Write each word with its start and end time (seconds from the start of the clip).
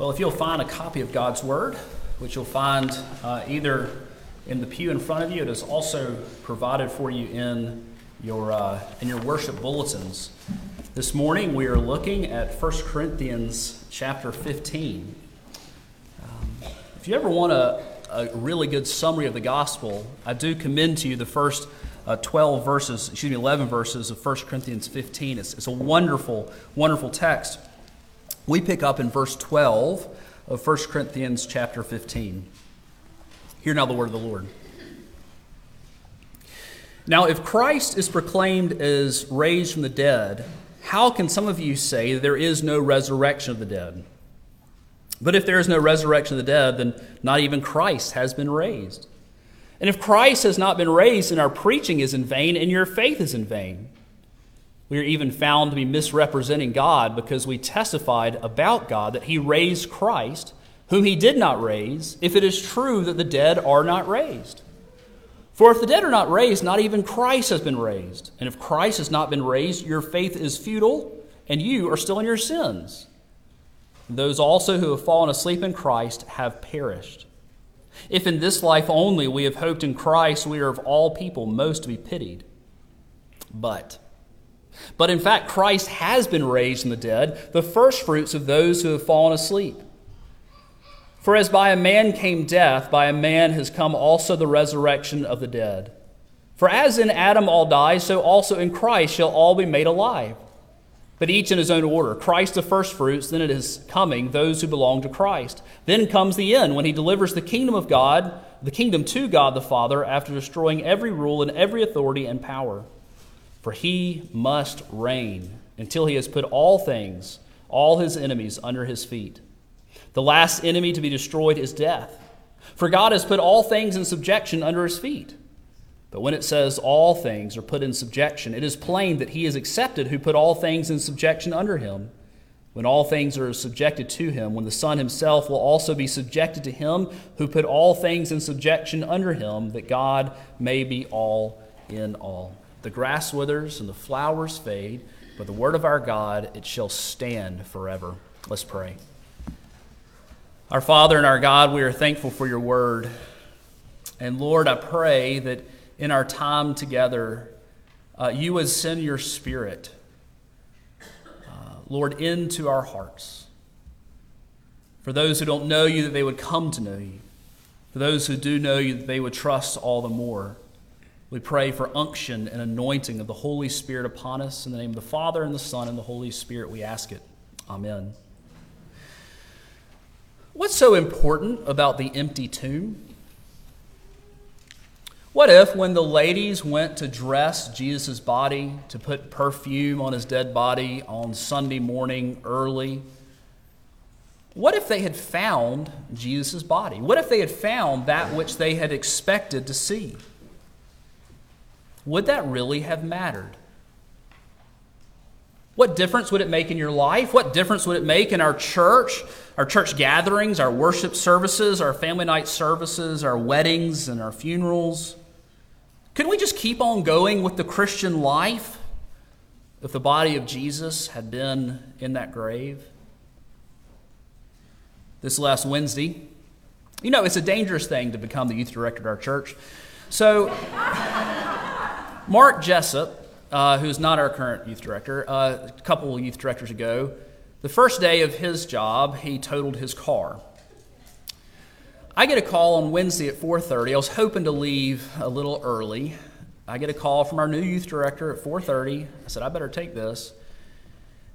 Well, 0.00 0.10
if 0.10 0.18
you'll 0.18 0.30
find 0.30 0.62
a 0.62 0.64
copy 0.64 1.02
of 1.02 1.12
God's 1.12 1.44
Word, 1.44 1.74
which 2.20 2.34
you'll 2.34 2.46
find 2.46 2.90
uh, 3.22 3.44
either 3.46 3.90
in 4.46 4.62
the 4.62 4.66
pew 4.66 4.90
in 4.90 4.98
front 4.98 5.24
of 5.24 5.30
you, 5.30 5.42
it 5.42 5.48
is 5.50 5.62
also 5.62 6.16
provided 6.42 6.90
for 6.90 7.10
you 7.10 7.26
in 7.26 7.84
your, 8.24 8.50
uh, 8.50 8.80
in 9.02 9.08
your 9.08 9.20
worship 9.20 9.60
bulletins. 9.60 10.30
This 10.94 11.12
morning 11.12 11.54
we 11.54 11.66
are 11.66 11.76
looking 11.76 12.24
at 12.24 12.54
1 12.54 12.72
Corinthians 12.84 13.84
chapter 13.90 14.32
15. 14.32 15.14
Um, 16.22 16.70
if 16.96 17.06
you 17.06 17.14
ever 17.14 17.28
want 17.28 17.52
a, 17.52 17.84
a 18.10 18.34
really 18.34 18.68
good 18.68 18.86
summary 18.86 19.26
of 19.26 19.34
the 19.34 19.40
gospel, 19.40 20.06
I 20.24 20.32
do 20.32 20.54
commend 20.54 20.96
to 20.98 21.08
you 21.08 21.16
the 21.16 21.26
first 21.26 21.68
uh, 22.06 22.16
12 22.16 22.64
verses, 22.64 23.10
excuse 23.10 23.28
me, 23.28 23.36
11 23.36 23.68
verses 23.68 24.10
of 24.10 24.24
1 24.24 24.36
Corinthians 24.46 24.88
15. 24.88 25.38
It's, 25.38 25.52
it's 25.52 25.66
a 25.66 25.70
wonderful, 25.70 26.50
wonderful 26.74 27.10
text. 27.10 27.58
We 28.46 28.60
pick 28.60 28.82
up 28.82 28.98
in 28.98 29.10
verse 29.10 29.36
12 29.36 30.08
of 30.48 30.66
1 30.66 30.76
Corinthians 30.88 31.46
chapter 31.46 31.82
15. 31.82 32.46
Hear 33.62 33.74
now 33.74 33.86
the 33.86 33.94
word 33.94 34.06
of 34.06 34.12
the 34.12 34.18
Lord. 34.18 34.46
Now, 37.06 37.26
if 37.26 37.44
Christ 37.44 37.98
is 37.98 38.08
proclaimed 38.08 38.80
as 38.80 39.26
raised 39.30 39.72
from 39.72 39.82
the 39.82 39.88
dead, 39.88 40.44
how 40.82 41.10
can 41.10 41.28
some 41.28 41.46
of 41.46 41.60
you 41.60 41.76
say 41.76 42.14
there 42.14 42.36
is 42.36 42.62
no 42.62 42.80
resurrection 42.80 43.52
of 43.52 43.58
the 43.58 43.66
dead? 43.66 44.04
But 45.20 45.34
if 45.34 45.44
there 45.44 45.58
is 45.58 45.68
no 45.68 45.78
resurrection 45.78 46.38
of 46.38 46.46
the 46.46 46.50
dead, 46.50 46.78
then 46.78 46.94
not 47.22 47.40
even 47.40 47.60
Christ 47.60 48.12
has 48.12 48.32
been 48.32 48.50
raised. 48.50 49.06
And 49.78 49.88
if 49.88 50.00
Christ 50.00 50.42
has 50.44 50.58
not 50.58 50.78
been 50.78 50.88
raised, 50.88 51.30
then 51.30 51.38
our 51.38 51.50
preaching 51.50 52.00
is 52.00 52.14
in 52.14 52.24
vain 52.24 52.56
and 52.56 52.70
your 52.70 52.86
faith 52.86 53.20
is 53.20 53.34
in 53.34 53.44
vain. 53.44 53.89
We 54.90 54.98
are 54.98 55.04
even 55.04 55.30
found 55.30 55.70
to 55.70 55.76
be 55.76 55.86
misrepresenting 55.86 56.72
God 56.72 57.16
because 57.16 57.46
we 57.46 57.56
testified 57.56 58.34
about 58.42 58.88
God 58.88 59.14
that 59.14 59.22
He 59.22 59.38
raised 59.38 59.88
Christ, 59.88 60.52
whom 60.88 61.04
He 61.04 61.16
did 61.16 61.38
not 61.38 61.62
raise, 61.62 62.18
if 62.20 62.36
it 62.36 62.44
is 62.44 62.60
true 62.60 63.04
that 63.04 63.16
the 63.16 63.24
dead 63.24 63.58
are 63.58 63.84
not 63.84 64.06
raised. 64.06 64.62
For 65.54 65.70
if 65.70 65.80
the 65.80 65.86
dead 65.86 66.04
are 66.04 66.10
not 66.10 66.30
raised, 66.30 66.64
not 66.64 66.80
even 66.80 67.02
Christ 67.02 67.50
has 67.50 67.60
been 67.60 67.78
raised. 67.78 68.32
And 68.40 68.48
if 68.48 68.58
Christ 68.58 68.98
has 68.98 69.10
not 69.10 69.30
been 69.30 69.44
raised, 69.44 69.86
your 69.86 70.02
faith 70.02 70.36
is 70.36 70.58
futile, 70.58 71.16
and 71.48 71.62
you 71.62 71.90
are 71.90 71.96
still 71.96 72.18
in 72.18 72.26
your 72.26 72.36
sins. 72.36 73.06
Those 74.08 74.40
also 74.40 74.78
who 74.78 74.90
have 74.90 75.04
fallen 75.04 75.30
asleep 75.30 75.62
in 75.62 75.72
Christ 75.72 76.22
have 76.22 76.60
perished. 76.60 77.26
If 78.08 78.26
in 78.26 78.40
this 78.40 78.62
life 78.62 78.86
only 78.88 79.28
we 79.28 79.44
have 79.44 79.56
hoped 79.56 79.84
in 79.84 79.94
Christ, 79.94 80.46
we 80.46 80.58
are 80.58 80.68
of 80.68 80.80
all 80.80 81.14
people 81.14 81.46
most 81.46 81.82
to 81.82 81.88
be 81.88 81.96
pitied. 81.96 82.42
But, 83.52 83.98
but 84.96 85.10
in 85.10 85.18
fact, 85.18 85.48
Christ 85.48 85.88
has 85.88 86.26
been 86.26 86.44
raised 86.44 86.82
from 86.82 86.90
the 86.90 86.96
dead, 86.96 87.52
the 87.52 87.62
firstfruits 87.62 88.34
of 88.34 88.46
those 88.46 88.82
who 88.82 88.88
have 88.90 89.02
fallen 89.02 89.32
asleep. 89.32 89.76
For 91.20 91.36
as 91.36 91.48
by 91.48 91.70
a 91.70 91.76
man 91.76 92.12
came 92.12 92.46
death, 92.46 92.90
by 92.90 93.06
a 93.06 93.12
man 93.12 93.52
has 93.52 93.68
come 93.68 93.94
also 93.94 94.36
the 94.36 94.46
resurrection 94.46 95.26
of 95.26 95.40
the 95.40 95.46
dead. 95.46 95.92
For 96.56 96.68
as 96.68 96.98
in 96.98 97.10
Adam 97.10 97.48
all 97.48 97.66
die, 97.66 97.98
so 97.98 98.20
also 98.20 98.58
in 98.58 98.70
Christ 98.70 99.14
shall 99.14 99.28
all 99.28 99.54
be 99.54 99.66
made 99.66 99.86
alive. 99.86 100.36
But 101.18 101.28
each 101.28 101.52
in 101.52 101.58
his 101.58 101.70
own 101.70 101.84
order. 101.84 102.14
Christ 102.14 102.54
the 102.54 102.62
firstfruits, 102.62 103.28
then 103.28 103.42
it 103.42 103.50
is 103.50 103.84
coming 103.88 104.30
those 104.30 104.60
who 104.62 104.66
belong 104.66 105.02
to 105.02 105.08
Christ. 105.10 105.62
Then 105.84 106.06
comes 106.06 106.36
the 106.36 106.56
end, 106.56 106.74
when 106.74 106.86
he 106.86 106.92
delivers 106.92 107.34
the 107.34 107.42
kingdom 107.42 107.74
of 107.74 107.88
God, 107.88 108.32
the 108.62 108.70
kingdom 108.70 109.04
to 109.04 109.28
God 109.28 109.54
the 109.54 109.60
Father, 109.60 110.02
after 110.02 110.32
destroying 110.32 110.82
every 110.82 111.10
rule 111.10 111.42
and 111.42 111.50
every 111.50 111.82
authority 111.82 112.24
and 112.24 112.40
power. 112.40 112.84
For 113.60 113.72
he 113.72 114.28
must 114.32 114.82
reign 114.90 115.58
until 115.76 116.06
he 116.06 116.14
has 116.14 116.28
put 116.28 116.44
all 116.44 116.78
things, 116.78 117.38
all 117.68 117.98
his 117.98 118.16
enemies, 118.16 118.58
under 118.62 118.84
his 118.84 119.04
feet. 119.04 119.40
The 120.12 120.22
last 120.22 120.64
enemy 120.64 120.92
to 120.92 121.00
be 121.00 121.08
destroyed 121.08 121.58
is 121.58 121.72
death. 121.72 122.16
For 122.74 122.88
God 122.88 123.12
has 123.12 123.24
put 123.24 123.40
all 123.40 123.62
things 123.62 123.96
in 123.96 124.04
subjection 124.04 124.62
under 124.62 124.84
his 124.84 124.98
feet. 124.98 125.34
But 126.10 126.22
when 126.22 126.34
it 126.34 126.42
says 126.42 126.78
all 126.78 127.14
things 127.14 127.56
are 127.56 127.62
put 127.62 127.82
in 127.82 127.92
subjection, 127.92 128.54
it 128.54 128.64
is 128.64 128.76
plain 128.76 129.18
that 129.18 129.30
he 129.30 129.46
is 129.46 129.54
accepted 129.54 130.08
who 130.08 130.18
put 130.18 130.34
all 130.34 130.54
things 130.54 130.90
in 130.90 130.98
subjection 130.98 131.52
under 131.52 131.78
him. 131.78 132.10
When 132.72 132.86
all 132.86 133.04
things 133.04 133.36
are 133.36 133.52
subjected 133.52 134.08
to 134.10 134.30
him, 134.30 134.54
when 134.54 134.64
the 134.64 134.70
Son 134.70 134.98
himself 134.98 135.50
will 135.50 135.58
also 135.58 135.94
be 135.94 136.06
subjected 136.06 136.64
to 136.64 136.70
him 136.70 137.08
who 137.36 137.48
put 137.48 137.64
all 137.64 137.94
things 137.94 138.30
in 138.30 138.40
subjection 138.40 139.02
under 139.02 139.34
him, 139.34 139.70
that 139.70 139.88
God 139.88 140.32
may 140.58 140.84
be 140.84 141.06
all 141.06 141.62
in 141.88 142.14
all. 142.16 142.56
The 142.82 142.90
grass 142.90 143.32
withers 143.32 143.80
and 143.80 143.88
the 143.88 143.94
flowers 143.94 144.56
fade, 144.56 145.02
but 145.36 145.46
the 145.46 145.52
word 145.52 145.74
of 145.74 145.84
our 145.84 146.00
God, 146.00 146.50
it 146.54 146.64
shall 146.64 146.88
stand 146.88 147.66
forever. 147.66 148.14
Let's 148.48 148.64
pray. 148.64 148.96
Our 150.70 150.80
Father 150.80 151.16
and 151.16 151.26
our 151.26 151.38
God, 151.38 151.72
we 151.72 151.82
are 151.82 151.92
thankful 151.92 152.30
for 152.30 152.46
your 152.46 152.60
word. 152.60 153.10
And 154.18 154.40
Lord, 154.40 154.68
I 154.68 154.76
pray 154.76 155.38
that 155.40 155.64
in 155.98 156.10
our 156.10 156.24
time 156.24 156.74
together, 156.74 157.48
uh, 158.18 158.28
you 158.28 158.54
would 158.54 158.68
send 158.68 159.02
your 159.02 159.18
spirit, 159.18 159.94
uh, 161.02 161.76
Lord, 161.88 162.20
into 162.20 162.68
our 162.68 162.82
hearts. 162.82 163.46
For 165.02 165.12
those 165.12 165.40
who 165.40 165.44
don't 165.44 165.66
know 165.66 165.86
you, 165.86 166.02
that 166.04 166.12
they 166.12 166.22
would 166.22 166.38
come 166.38 166.70
to 166.72 166.80
know 166.80 166.98
you. 166.98 167.20
For 167.92 167.98
those 167.98 168.26
who 168.26 168.36
do 168.36 168.58
know 168.58 168.78
you, 168.78 168.94
that 168.94 169.06
they 169.06 169.20
would 169.20 169.32
trust 169.32 169.76
all 169.76 170.00
the 170.02 170.08
more. 170.08 170.56
We 171.30 171.38
pray 171.38 171.70
for 171.70 171.96
unction 171.96 172.48
and 172.48 172.60
anointing 172.60 173.20
of 173.20 173.28
the 173.28 173.34
Holy 173.34 173.68
Spirit 173.68 174.04
upon 174.04 174.42
us. 174.42 174.66
In 174.66 174.72
the 174.72 174.78
name 174.78 174.90
of 174.90 174.96
the 174.96 175.00
Father, 175.00 175.44
and 175.44 175.54
the 175.54 175.60
Son, 175.60 175.86
and 175.86 175.96
the 175.96 176.02
Holy 176.02 176.32
Spirit, 176.32 176.70
we 176.70 176.82
ask 176.82 177.12
it. 177.12 177.22
Amen. 177.68 178.14
What's 180.54 180.74
so 180.74 180.94
important 180.94 181.60
about 181.68 181.98
the 181.98 182.10
empty 182.16 182.48
tomb? 182.48 183.00
What 185.32 185.48
if, 185.48 185.76
when 185.76 185.94
the 185.94 186.02
ladies 186.02 186.64
went 186.64 186.96
to 186.96 187.06
dress 187.06 187.72
Jesus' 187.72 188.18
body, 188.18 188.72
to 188.88 188.98
put 188.98 189.30
perfume 189.30 190.00
on 190.00 190.12
his 190.12 190.24
dead 190.24 190.52
body 190.52 191.04
on 191.06 191.34
Sunday 191.34 191.78
morning 191.78 192.40
early, 192.42 193.02
what 194.54 194.74
if 194.74 194.88
they 194.88 195.02
had 195.02 195.14
found 195.14 195.92
Jesus' 196.12 196.64
body? 196.64 197.00
What 197.00 197.18
if 197.18 197.28
they 197.28 197.38
had 197.38 197.52
found 197.52 198.06
that 198.06 198.34
which 198.34 198.56
they 198.56 198.74
had 198.74 198.90
expected 198.90 199.68
to 199.68 199.74
see? 199.74 200.16
Would 202.06 202.26
that 202.26 202.46
really 202.46 202.80
have 202.80 203.04
mattered? 203.04 203.56
What 205.74 205.96
difference 205.96 206.30
would 206.30 206.40
it 206.40 206.48
make 206.48 206.70
in 206.70 206.76
your 206.76 206.90
life? 206.90 207.32
What 207.32 207.52
difference 207.52 207.86
would 207.86 207.96
it 207.96 208.04
make 208.04 208.32
in 208.32 208.40
our 208.40 208.52
church, 208.52 209.22
our 209.56 209.64
church 209.64 209.96
gatherings, 209.96 210.60
our 210.60 210.70
worship 210.70 211.14
services, 211.14 211.80
our 211.80 211.94
family 211.94 212.24
night 212.24 212.48
services, 212.48 213.24
our 213.24 213.38
weddings, 213.38 214.08
and 214.08 214.20
our 214.20 214.32
funerals? 214.32 215.16
Couldn't 216.14 216.30
we 216.30 216.36
just 216.36 216.56
keep 216.56 216.80
on 216.80 217.02
going 217.02 217.42
with 217.42 217.56
the 217.56 217.64
Christian 217.64 218.20
life 218.20 218.78
if 219.80 219.92
the 219.92 220.00
body 220.00 220.36
of 220.36 220.44
Jesus 220.44 221.08
had 221.08 221.30
been 221.30 221.78
in 221.98 222.14
that 222.14 222.32
grave? 222.32 222.84
This 225.22 225.38
last 225.38 225.64
Wednesday, 225.64 226.20
you 227.02 227.10
know, 227.10 227.24
it's 227.24 227.36
a 227.36 227.42
dangerous 227.42 227.86
thing 227.86 228.12
to 228.12 228.18
become 228.18 228.48
the 228.48 228.54
youth 228.54 228.72
director 228.72 229.02
at 229.02 229.06
our 229.06 229.16
church. 229.16 229.56
So, 230.10 230.48
Mark 232.30 232.62
Jessup, 232.62 233.26
uh, 233.50 233.76
who's 233.78 233.98
not 233.98 234.20
our 234.20 234.30
current 234.30 234.68
youth 234.68 234.80
director, 234.80 235.28
uh, 235.28 235.66
a 235.66 235.80
couple 235.82 236.14
of 236.14 236.20
youth 236.20 236.38
directors 236.38 236.70
ago, 236.70 237.12
the 237.60 237.68
first 237.68 238.00
day 238.00 238.22
of 238.22 238.34
his 238.34 238.66
job, 238.66 239.16
he 239.16 239.36
totaled 239.36 239.74
his 239.74 239.94
car. 239.94 240.40
I 242.16 242.26
get 242.26 242.38
a 242.38 242.42
call 242.42 242.76
on 242.80 242.92
Wednesday 242.92 243.26
at 243.26 243.34
4:30. 243.34 243.94
I 243.94 243.96
was 243.96 244.06
hoping 244.06 244.44
to 244.44 244.52
leave 244.52 245.10
a 245.20 245.28
little 245.28 245.60
early. 245.64 246.14
I 246.68 246.78
get 246.78 246.88
a 246.88 246.94
call 246.94 247.24
from 247.24 247.40
our 247.40 247.48
new 247.48 247.60
youth 247.60 247.88
director 247.88 248.32
at 248.32 248.38
4:30. 248.38 249.08
I 249.24 249.28
said 249.28 249.42
I 249.42 249.48
better 249.48 249.68
take 249.68 249.96
this. 249.96 250.32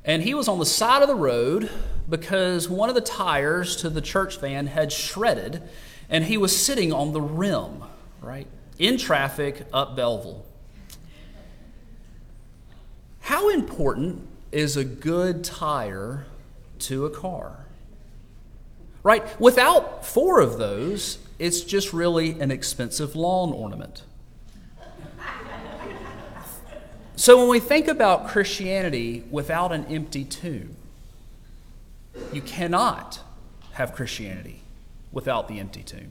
And 0.06 0.24
he 0.24 0.34
was 0.34 0.48
on 0.48 0.60
the 0.60 0.66
side 0.66 1.02
of 1.02 1.10
the 1.10 1.16
road 1.16 1.70
because 2.08 2.70
one 2.70 2.88
of 2.88 2.96
the 2.96 3.02
tires 3.02 3.76
to 3.78 3.90
the 3.90 4.00
church 4.00 4.40
van 4.40 4.68
had 4.68 4.94
shredded 4.94 5.62
and 6.08 6.24
he 6.24 6.38
was 6.38 6.58
sitting 6.58 6.94
on 6.94 7.12
the 7.12 7.22
rim, 7.22 7.84
right? 8.22 8.48
In 8.80 8.98
traffic 8.98 9.68
up 9.74 9.98
Belleville. 9.98 10.46
How 13.26 13.50
important 13.50 14.28
is 14.52 14.78
a 14.78 14.86
good 14.86 15.44
tire 15.44 16.26
to 16.80 17.06
a 17.06 17.10
car? 17.10 17.66
right? 19.06 19.40
Without 19.40 20.04
four 20.04 20.42
of 20.42 20.58
those, 20.58 21.20
it's 21.38 21.62
just 21.62 21.94
really 21.94 22.40
an 22.40 22.50
expensive 22.50 23.16
lawn 23.16 23.54
ornament. 23.54 24.02
So 27.16 27.38
when 27.38 27.48
we 27.48 27.60
think 27.60 27.88
about 27.88 28.28
Christianity 28.28 29.24
without 29.30 29.72
an 29.72 29.86
empty 29.86 30.26
tomb, 30.26 30.76
you 32.34 32.42
cannot 32.42 33.20
have 33.74 33.94
Christianity 33.94 34.62
without 35.12 35.48
the 35.48 35.60
empty 35.60 35.84
tomb. 35.84 36.10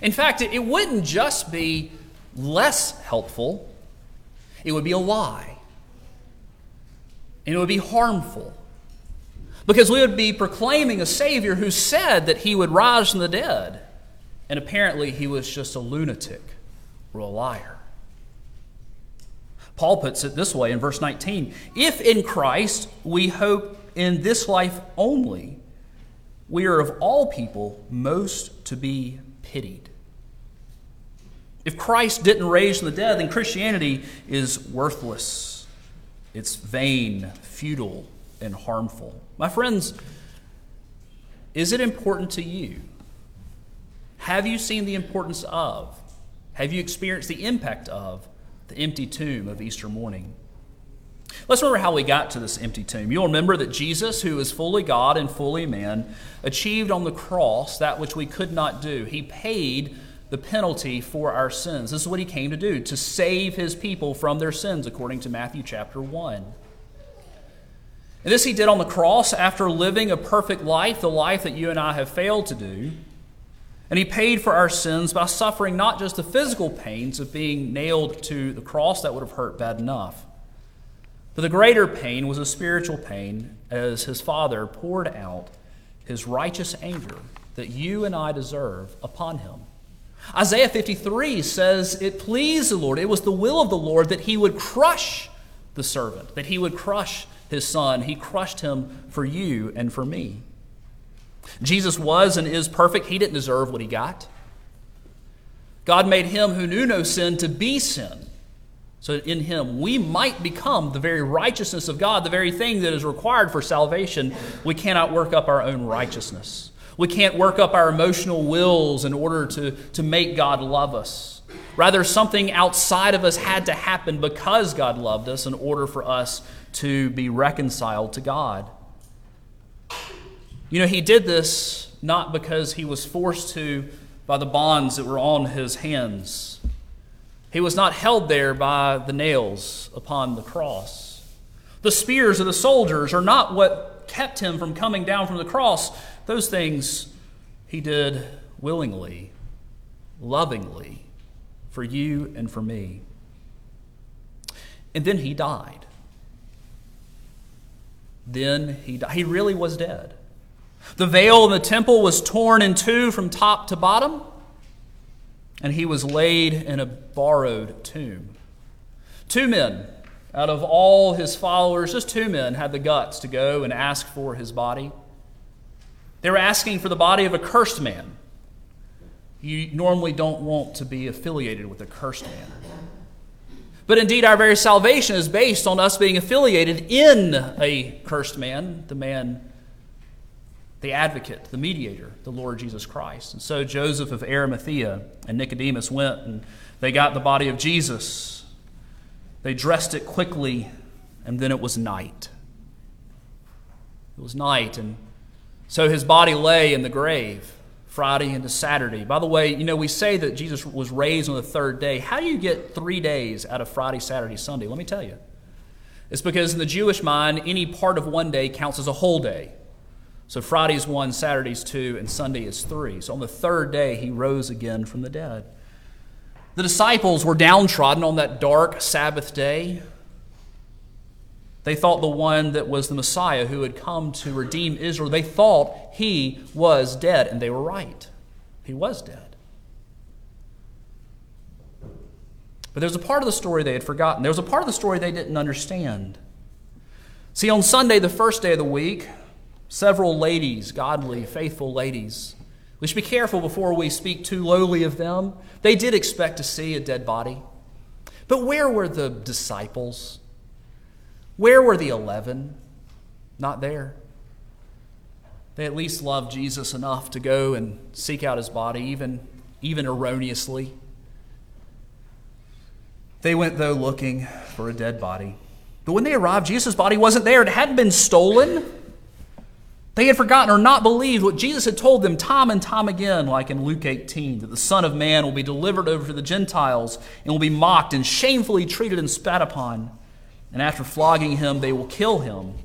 In 0.00 0.12
fact, 0.12 0.40
it 0.40 0.64
wouldn't 0.64 1.04
just 1.04 1.52
be 1.52 1.92
less 2.34 2.98
helpful, 3.02 3.68
it 4.64 4.72
would 4.72 4.82
be 4.82 4.92
a 4.92 4.98
lie. 4.98 5.58
And 7.46 7.54
it 7.54 7.58
would 7.58 7.68
be 7.68 7.76
harmful 7.78 8.52
Because 9.66 9.90
we 9.90 10.00
would 10.00 10.16
be 10.16 10.32
proclaiming 10.32 11.00
a 11.00 11.06
Savior 11.06 11.56
who 11.56 11.70
said 11.70 12.26
that 12.26 12.38
he 12.38 12.54
would 12.54 12.70
rise 12.70 13.10
from 13.10 13.20
the 13.20 13.28
dead. 13.28 13.80
And 14.48 14.58
apparently 14.58 15.10
he 15.10 15.26
was 15.26 15.52
just 15.52 15.74
a 15.74 15.80
lunatic 15.80 16.42
or 17.12 17.20
a 17.20 17.26
liar. 17.26 17.78
Paul 19.74 19.98
puts 19.98 20.24
it 20.24 20.34
this 20.36 20.54
way 20.54 20.72
in 20.72 20.78
verse 20.78 21.00
19 21.00 21.52
If 21.74 22.00
in 22.00 22.22
Christ 22.22 22.88
we 23.04 23.28
hope 23.28 23.78
in 23.94 24.22
this 24.22 24.48
life 24.48 24.80
only, 24.96 25.58
we 26.48 26.66
are 26.66 26.78
of 26.78 26.96
all 27.00 27.26
people 27.26 27.84
most 27.90 28.64
to 28.66 28.76
be 28.76 29.18
pitied. 29.42 29.90
If 31.64 31.76
Christ 31.76 32.22
didn't 32.22 32.46
raise 32.46 32.78
from 32.78 32.90
the 32.90 32.96
dead, 32.96 33.18
then 33.18 33.28
Christianity 33.28 34.04
is 34.28 34.68
worthless. 34.68 35.55
It's 36.36 36.54
vain, 36.54 37.32
futile, 37.40 38.06
and 38.42 38.54
harmful. 38.54 39.18
My 39.38 39.48
friends, 39.48 39.94
is 41.54 41.72
it 41.72 41.80
important 41.80 42.30
to 42.32 42.42
you? 42.42 42.82
Have 44.18 44.46
you 44.46 44.58
seen 44.58 44.84
the 44.84 44.94
importance 44.94 45.44
of? 45.44 45.98
Have 46.52 46.74
you 46.74 46.80
experienced 46.80 47.28
the 47.28 47.46
impact 47.46 47.88
of 47.88 48.28
the 48.68 48.76
empty 48.76 49.06
tomb 49.06 49.48
of 49.48 49.62
Easter 49.62 49.88
morning? 49.88 50.34
Let's 51.48 51.62
remember 51.62 51.78
how 51.78 51.92
we 51.92 52.02
got 52.02 52.30
to 52.32 52.38
this 52.38 52.60
empty 52.60 52.84
tomb. 52.84 53.10
You'll 53.10 53.28
remember 53.28 53.56
that 53.56 53.68
Jesus, 53.68 54.20
who 54.20 54.38
is 54.38 54.52
fully 54.52 54.82
God 54.82 55.16
and 55.16 55.30
fully 55.30 55.64
man, 55.64 56.14
achieved 56.42 56.90
on 56.90 57.04
the 57.04 57.12
cross 57.12 57.78
that 57.78 57.98
which 57.98 58.14
we 58.14 58.26
could 58.26 58.52
not 58.52 58.82
do. 58.82 59.04
He 59.04 59.22
paid 59.22 59.96
the 60.30 60.38
penalty 60.38 61.00
for 61.00 61.32
our 61.32 61.50
sins. 61.50 61.90
This 61.90 62.02
is 62.02 62.08
what 62.08 62.18
he 62.18 62.24
came 62.24 62.50
to 62.50 62.56
do, 62.56 62.80
to 62.80 62.96
save 62.96 63.54
his 63.54 63.74
people 63.74 64.14
from 64.14 64.38
their 64.38 64.52
sins, 64.52 64.86
according 64.86 65.20
to 65.20 65.28
Matthew 65.28 65.62
chapter 65.62 66.00
1. 66.00 66.34
And 68.24 68.32
this 68.32 68.42
he 68.42 68.52
did 68.52 68.68
on 68.68 68.78
the 68.78 68.84
cross 68.84 69.32
after 69.32 69.70
living 69.70 70.10
a 70.10 70.16
perfect 70.16 70.64
life, 70.64 71.00
the 71.00 71.08
life 71.08 71.44
that 71.44 71.52
you 71.52 71.70
and 71.70 71.78
I 71.78 71.92
have 71.92 72.08
failed 72.08 72.46
to 72.46 72.56
do. 72.56 72.90
And 73.88 73.98
he 74.00 74.04
paid 74.04 74.40
for 74.40 74.52
our 74.52 74.68
sins 74.68 75.12
by 75.12 75.26
suffering 75.26 75.76
not 75.76 76.00
just 76.00 76.16
the 76.16 76.24
physical 76.24 76.68
pains 76.68 77.20
of 77.20 77.32
being 77.32 77.72
nailed 77.72 78.20
to 78.24 78.52
the 78.52 78.60
cross, 78.60 79.02
that 79.02 79.14
would 79.14 79.20
have 79.20 79.36
hurt 79.36 79.58
bad 79.58 79.78
enough. 79.78 80.26
But 81.36 81.42
the 81.42 81.48
greater 81.48 81.86
pain 81.86 82.26
was 82.26 82.38
a 82.38 82.44
spiritual 82.44 82.98
pain 82.98 83.56
as 83.70 84.04
his 84.04 84.20
Father 84.20 84.66
poured 84.66 85.06
out 85.06 85.50
his 86.04 86.26
righteous 86.26 86.74
anger 86.82 87.18
that 87.54 87.68
you 87.68 88.04
and 88.04 88.14
I 88.16 88.32
deserve 88.32 88.96
upon 89.04 89.38
him. 89.38 89.60
Isaiah 90.34 90.68
53 90.68 91.42
says, 91.42 92.00
It 92.02 92.18
pleased 92.18 92.70
the 92.70 92.76
Lord, 92.76 92.98
it 92.98 93.08
was 93.08 93.20
the 93.22 93.32
will 93.32 93.60
of 93.60 93.70
the 93.70 93.76
Lord 93.76 94.08
that 94.08 94.20
he 94.20 94.36
would 94.36 94.58
crush 94.58 95.30
the 95.74 95.82
servant, 95.82 96.34
that 96.34 96.46
he 96.46 96.58
would 96.58 96.74
crush 96.74 97.26
his 97.48 97.66
son. 97.66 98.02
He 98.02 98.14
crushed 98.14 98.60
him 98.60 99.04
for 99.08 99.24
you 99.24 99.72
and 99.76 99.92
for 99.92 100.04
me. 100.04 100.42
Jesus 101.62 101.98
was 101.98 102.36
and 102.36 102.46
is 102.46 102.68
perfect. 102.68 103.06
He 103.06 103.18
didn't 103.18 103.34
deserve 103.34 103.70
what 103.70 103.80
he 103.80 103.86
got. 103.86 104.26
God 105.84 106.08
made 106.08 106.26
him 106.26 106.54
who 106.54 106.66
knew 106.66 106.84
no 106.84 107.04
sin 107.04 107.36
to 107.38 107.48
be 107.48 107.78
sin. 107.78 108.26
So 109.00 109.14
in 109.18 109.40
him 109.40 109.80
we 109.80 109.98
might 109.98 110.42
become 110.42 110.92
the 110.92 110.98
very 110.98 111.22
righteousness 111.22 111.86
of 111.86 111.98
God, 111.98 112.24
the 112.24 112.30
very 112.30 112.50
thing 112.50 112.82
that 112.82 112.92
is 112.92 113.04
required 113.04 113.52
for 113.52 113.62
salvation. 113.62 114.34
We 114.64 114.74
cannot 114.74 115.12
work 115.12 115.32
up 115.32 115.46
our 115.46 115.62
own 115.62 115.84
righteousness. 115.84 116.72
We 116.96 117.08
can't 117.08 117.36
work 117.36 117.58
up 117.58 117.74
our 117.74 117.88
emotional 117.88 118.42
wills 118.42 119.04
in 119.04 119.12
order 119.12 119.46
to, 119.46 119.70
to 119.70 120.02
make 120.02 120.36
God 120.36 120.60
love 120.60 120.94
us. 120.94 121.42
Rather, 121.76 122.04
something 122.04 122.50
outside 122.52 123.14
of 123.14 123.24
us 123.24 123.36
had 123.36 123.66
to 123.66 123.72
happen 123.72 124.20
because 124.20 124.72
God 124.72 124.96
loved 124.96 125.28
us 125.28 125.46
in 125.46 125.54
order 125.54 125.86
for 125.86 126.02
us 126.02 126.42
to 126.74 127.10
be 127.10 127.28
reconciled 127.28 128.14
to 128.14 128.20
God. 128.20 128.70
You 130.70 130.80
know, 130.80 130.86
he 130.86 131.00
did 131.00 131.26
this 131.26 131.92
not 132.02 132.32
because 132.32 132.74
he 132.74 132.84
was 132.84 133.04
forced 133.04 133.54
to 133.54 133.88
by 134.26 134.38
the 134.38 134.46
bonds 134.46 134.96
that 134.96 135.04
were 135.04 135.18
on 135.18 135.46
his 135.46 135.76
hands. 135.76 136.60
He 137.52 137.60
was 137.60 137.76
not 137.76 137.92
held 137.92 138.28
there 138.28 138.54
by 138.54 138.98
the 138.98 139.12
nails 139.12 139.90
upon 139.94 140.34
the 140.34 140.42
cross. 140.42 141.26
The 141.82 141.92
spears 141.92 142.40
of 142.40 142.46
the 142.46 142.52
soldiers 142.52 143.14
are 143.14 143.20
not 143.20 143.54
what 143.54 143.95
kept 144.08 144.38
him 144.38 144.58
from 144.58 144.74
coming 144.74 145.04
down 145.04 145.26
from 145.26 145.36
the 145.36 145.44
cross. 145.44 145.96
Those 146.26 146.48
things 146.48 147.08
he 147.66 147.80
did 147.80 148.24
willingly, 148.60 149.32
lovingly, 150.20 151.04
for 151.70 151.82
you 151.82 152.32
and 152.36 152.50
for 152.50 152.62
me. 152.62 153.02
And 154.94 155.04
then 155.04 155.18
he 155.18 155.34
died. 155.34 155.86
Then 158.26 158.78
he 158.84 158.96
died. 158.96 159.12
He 159.12 159.24
really 159.24 159.54
was 159.54 159.76
dead. 159.76 160.14
The 160.96 161.06
veil 161.06 161.44
in 161.44 161.50
the 161.50 161.58
temple 161.58 162.02
was 162.02 162.22
torn 162.22 162.62
in 162.62 162.74
two 162.74 163.10
from 163.10 163.28
top 163.28 163.66
to 163.68 163.76
bottom, 163.76 164.22
and 165.62 165.72
he 165.72 165.84
was 165.84 166.04
laid 166.04 166.54
in 166.54 166.80
a 166.80 166.86
borrowed 166.86 167.84
tomb. 167.84 168.30
Two 169.28 169.48
men 169.48 169.86
out 170.36 170.50
of 170.50 170.62
all 170.62 171.14
his 171.14 171.34
followers, 171.34 171.92
just 171.92 172.08
two 172.08 172.28
men 172.28 172.54
had 172.54 172.70
the 172.70 172.78
guts 172.78 173.18
to 173.20 173.28
go 173.28 173.64
and 173.64 173.72
ask 173.72 174.06
for 174.06 174.34
his 174.34 174.52
body. 174.52 174.92
They 176.20 176.30
were 176.30 176.36
asking 176.36 176.80
for 176.80 176.88
the 176.88 176.96
body 176.96 177.24
of 177.24 177.34
a 177.34 177.38
cursed 177.38 177.80
man. 177.80 178.12
You 179.40 179.70
normally 179.72 180.12
don't 180.12 180.42
want 180.42 180.76
to 180.76 180.84
be 180.84 181.06
affiliated 181.06 181.66
with 181.66 181.80
a 181.80 181.86
cursed 181.86 182.24
man. 182.24 182.52
But 183.86 183.98
indeed, 183.98 184.24
our 184.24 184.36
very 184.36 184.56
salvation 184.56 185.16
is 185.16 185.28
based 185.28 185.66
on 185.66 185.80
us 185.80 185.96
being 185.96 186.16
affiliated 186.16 186.86
in 186.90 187.34
a 187.58 188.00
cursed 188.04 188.36
man, 188.36 188.84
the 188.88 188.94
man 188.94 189.52
the 190.80 190.92
advocate, 190.92 191.46
the 191.50 191.56
mediator, 191.56 192.12
the 192.24 192.30
Lord 192.30 192.58
Jesus 192.58 192.86
Christ. 192.86 193.32
And 193.32 193.42
so 193.42 193.64
Joseph 193.64 194.12
of 194.12 194.22
Arimathea 194.22 195.02
and 195.26 195.38
Nicodemus 195.38 195.90
went 195.90 196.20
and 196.20 196.44
they 196.80 196.92
got 196.92 197.14
the 197.14 197.20
body 197.20 197.48
of 197.48 197.58
Jesus. 197.58 198.35
They 199.46 199.54
dressed 199.54 199.94
it 199.94 200.04
quickly, 200.04 200.68
and 201.24 201.38
then 201.38 201.52
it 201.52 201.60
was 201.60 201.78
night. 201.78 202.30
It 204.18 204.20
was 204.20 204.34
night, 204.34 204.76
and 204.76 204.96
so 205.68 205.88
his 205.88 206.02
body 206.02 206.34
lay 206.34 206.74
in 206.74 206.82
the 206.82 206.88
grave 206.88 207.52
Friday 207.86 208.32
into 208.32 208.48
Saturday. 208.48 209.04
By 209.04 209.20
the 209.20 209.26
way, 209.26 209.54
you 209.54 209.62
know, 209.62 209.76
we 209.76 209.86
say 209.86 210.16
that 210.16 210.34
Jesus 210.34 210.66
was 210.66 210.90
raised 210.90 211.28
on 211.28 211.36
the 211.36 211.44
third 211.44 211.78
day. 211.78 212.00
How 212.00 212.18
do 212.18 212.26
you 212.26 212.38
get 212.38 212.74
three 212.74 212.98
days 212.98 213.46
out 213.46 213.60
of 213.60 213.68
Friday, 213.68 214.00
Saturday, 214.00 214.36
Sunday? 214.36 214.66
Let 214.66 214.78
me 214.78 214.84
tell 214.84 215.04
you. 215.04 215.16
It's 216.10 216.22
because 216.22 216.52
in 216.52 216.58
the 216.58 216.66
Jewish 216.66 217.04
mind, 217.04 217.42
any 217.46 217.66
part 217.66 217.98
of 217.98 218.08
one 218.08 218.32
day 218.32 218.48
counts 218.48 218.80
as 218.80 218.88
a 218.88 218.94
whole 218.94 219.20
day. 219.20 219.52
So 220.26 220.42
Friday's 220.42 220.88
one, 220.88 221.12
Saturday's 221.12 221.62
two, 221.62 221.94
and 222.00 222.10
Sunday 222.10 222.46
is 222.46 222.64
three. 222.64 223.00
So 223.00 223.12
on 223.12 223.20
the 223.20 223.28
third 223.28 223.70
day, 223.70 223.94
he 223.94 224.10
rose 224.10 224.50
again 224.50 224.86
from 224.86 225.02
the 225.02 225.08
dead. 225.08 225.44
The 226.56 226.64
disciples 226.64 227.24
were 227.24 227.36
downtrodden 227.36 228.02
on 228.02 228.16
that 228.16 228.40
dark 228.40 228.80
Sabbath 228.80 229.32
day. 229.32 229.82
They 231.62 231.76
thought 231.76 232.00
the 232.00 232.08
one 232.08 232.52
that 232.52 232.68
was 232.68 232.88
the 232.88 232.94
Messiah 232.94 233.46
who 233.46 233.62
had 233.62 233.76
come 233.76 234.10
to 234.12 234.32
redeem 234.32 234.76
Israel, 234.76 235.08
they 235.08 235.22
thought 235.22 235.74
he 235.92 236.40
was 236.54 236.96
dead, 236.96 237.28
and 237.28 237.40
they 237.40 237.50
were 237.50 237.62
right. 237.62 238.08
He 238.64 238.74
was 238.74 239.02
dead. 239.02 239.36
But 242.72 242.80
there 242.80 242.88
was 242.88 242.96
a 242.96 242.98
part 242.98 243.22
of 243.22 243.26
the 243.26 243.32
story 243.32 243.62
they 243.62 243.72
had 243.72 243.84
forgotten. 243.84 244.22
There 244.22 244.30
was 244.30 244.38
a 244.38 244.42
part 244.42 244.62
of 244.62 244.66
the 244.66 244.72
story 244.72 244.98
they 244.98 245.12
didn't 245.12 245.36
understand. 245.36 246.18
See, 247.32 247.48
on 247.48 247.62
Sunday, 247.62 248.00
the 248.00 248.08
first 248.08 248.42
day 248.42 248.52
of 248.52 248.58
the 248.58 248.64
week, 248.64 249.08
Several 249.68 250.16
ladies, 250.16 250.70
godly, 250.70 251.24
faithful 251.24 251.72
ladies, 251.72 252.36
we 252.80 252.86
should 252.86 252.96
be 252.96 253.02
careful 253.02 253.40
before 253.40 253.74
we 253.74 253.88
speak 253.88 254.24
too 254.24 254.44
lowly 254.44 254.82
of 254.82 254.96
them. 254.96 255.34
They 255.62 255.76
did 255.76 255.94
expect 255.94 256.36
to 256.36 256.42
see 256.42 256.74
a 256.74 256.80
dead 256.80 257.06
body. 257.06 257.42
But 258.28 258.44
where 258.44 258.68
were 258.68 258.88
the 258.88 259.08
disciples? 259.08 260.18
Where 261.36 261.62
were 261.62 261.76
the 261.76 261.88
eleven? 261.88 262.56
Not 263.38 263.60
there. 263.60 263.94
They 265.54 265.64
at 265.64 265.74
least 265.74 266.02
loved 266.02 266.32
Jesus 266.32 266.74
enough 266.74 267.10
to 267.12 267.20
go 267.20 267.54
and 267.54 267.78
seek 267.92 268.22
out 268.22 268.36
his 268.36 268.50
body, 268.50 268.80
even, 268.80 269.26
even 269.62 269.86
erroneously. 269.86 270.74
They 273.22 273.34
went, 273.34 273.56
though, 273.56 273.72
looking 273.72 274.26
for 274.54 274.68
a 274.68 274.74
dead 274.74 275.00
body. 275.00 275.36
But 275.86 275.92
when 275.92 276.04
they 276.04 276.12
arrived, 276.12 276.46
Jesus' 276.46 276.74
body 276.74 276.96
wasn't 276.96 277.24
there. 277.24 277.40
It 277.40 277.48
hadn't 277.48 277.76
been 277.76 277.90
stolen. 277.90 278.70
They 279.96 280.08
had 280.08 280.16
forgotten 280.18 280.54
or 280.54 280.58
not 280.58 280.82
believed 280.82 281.24
what 281.24 281.36
Jesus 281.36 281.64
had 281.64 281.78
told 281.78 282.02
them 282.02 282.18
time 282.18 282.50
and 282.50 282.60
time 282.60 282.86
again, 282.86 283.26
like 283.26 283.50
in 283.50 283.64
Luke 283.64 283.86
18, 283.86 284.40
that 284.40 284.48
the 284.48 284.56
Son 284.56 284.84
of 284.84 284.94
Man 284.94 285.24
will 285.24 285.32
be 285.32 285.42
delivered 285.42 285.88
over 285.88 286.06
to 286.06 286.12
the 286.12 286.20
Gentiles 286.20 286.98
and 287.24 287.32
will 287.32 287.38
be 287.38 287.48
mocked 287.48 287.94
and 287.94 288.04
shamefully 288.04 288.66
treated 288.66 288.98
and 288.98 289.10
spat 289.10 289.40
upon. 289.40 289.90
And 290.52 290.60
after 290.60 290.84
flogging 290.84 291.38
him, 291.38 291.60
they 291.60 291.72
will 291.72 291.86
kill 291.86 292.18
him. 292.18 292.58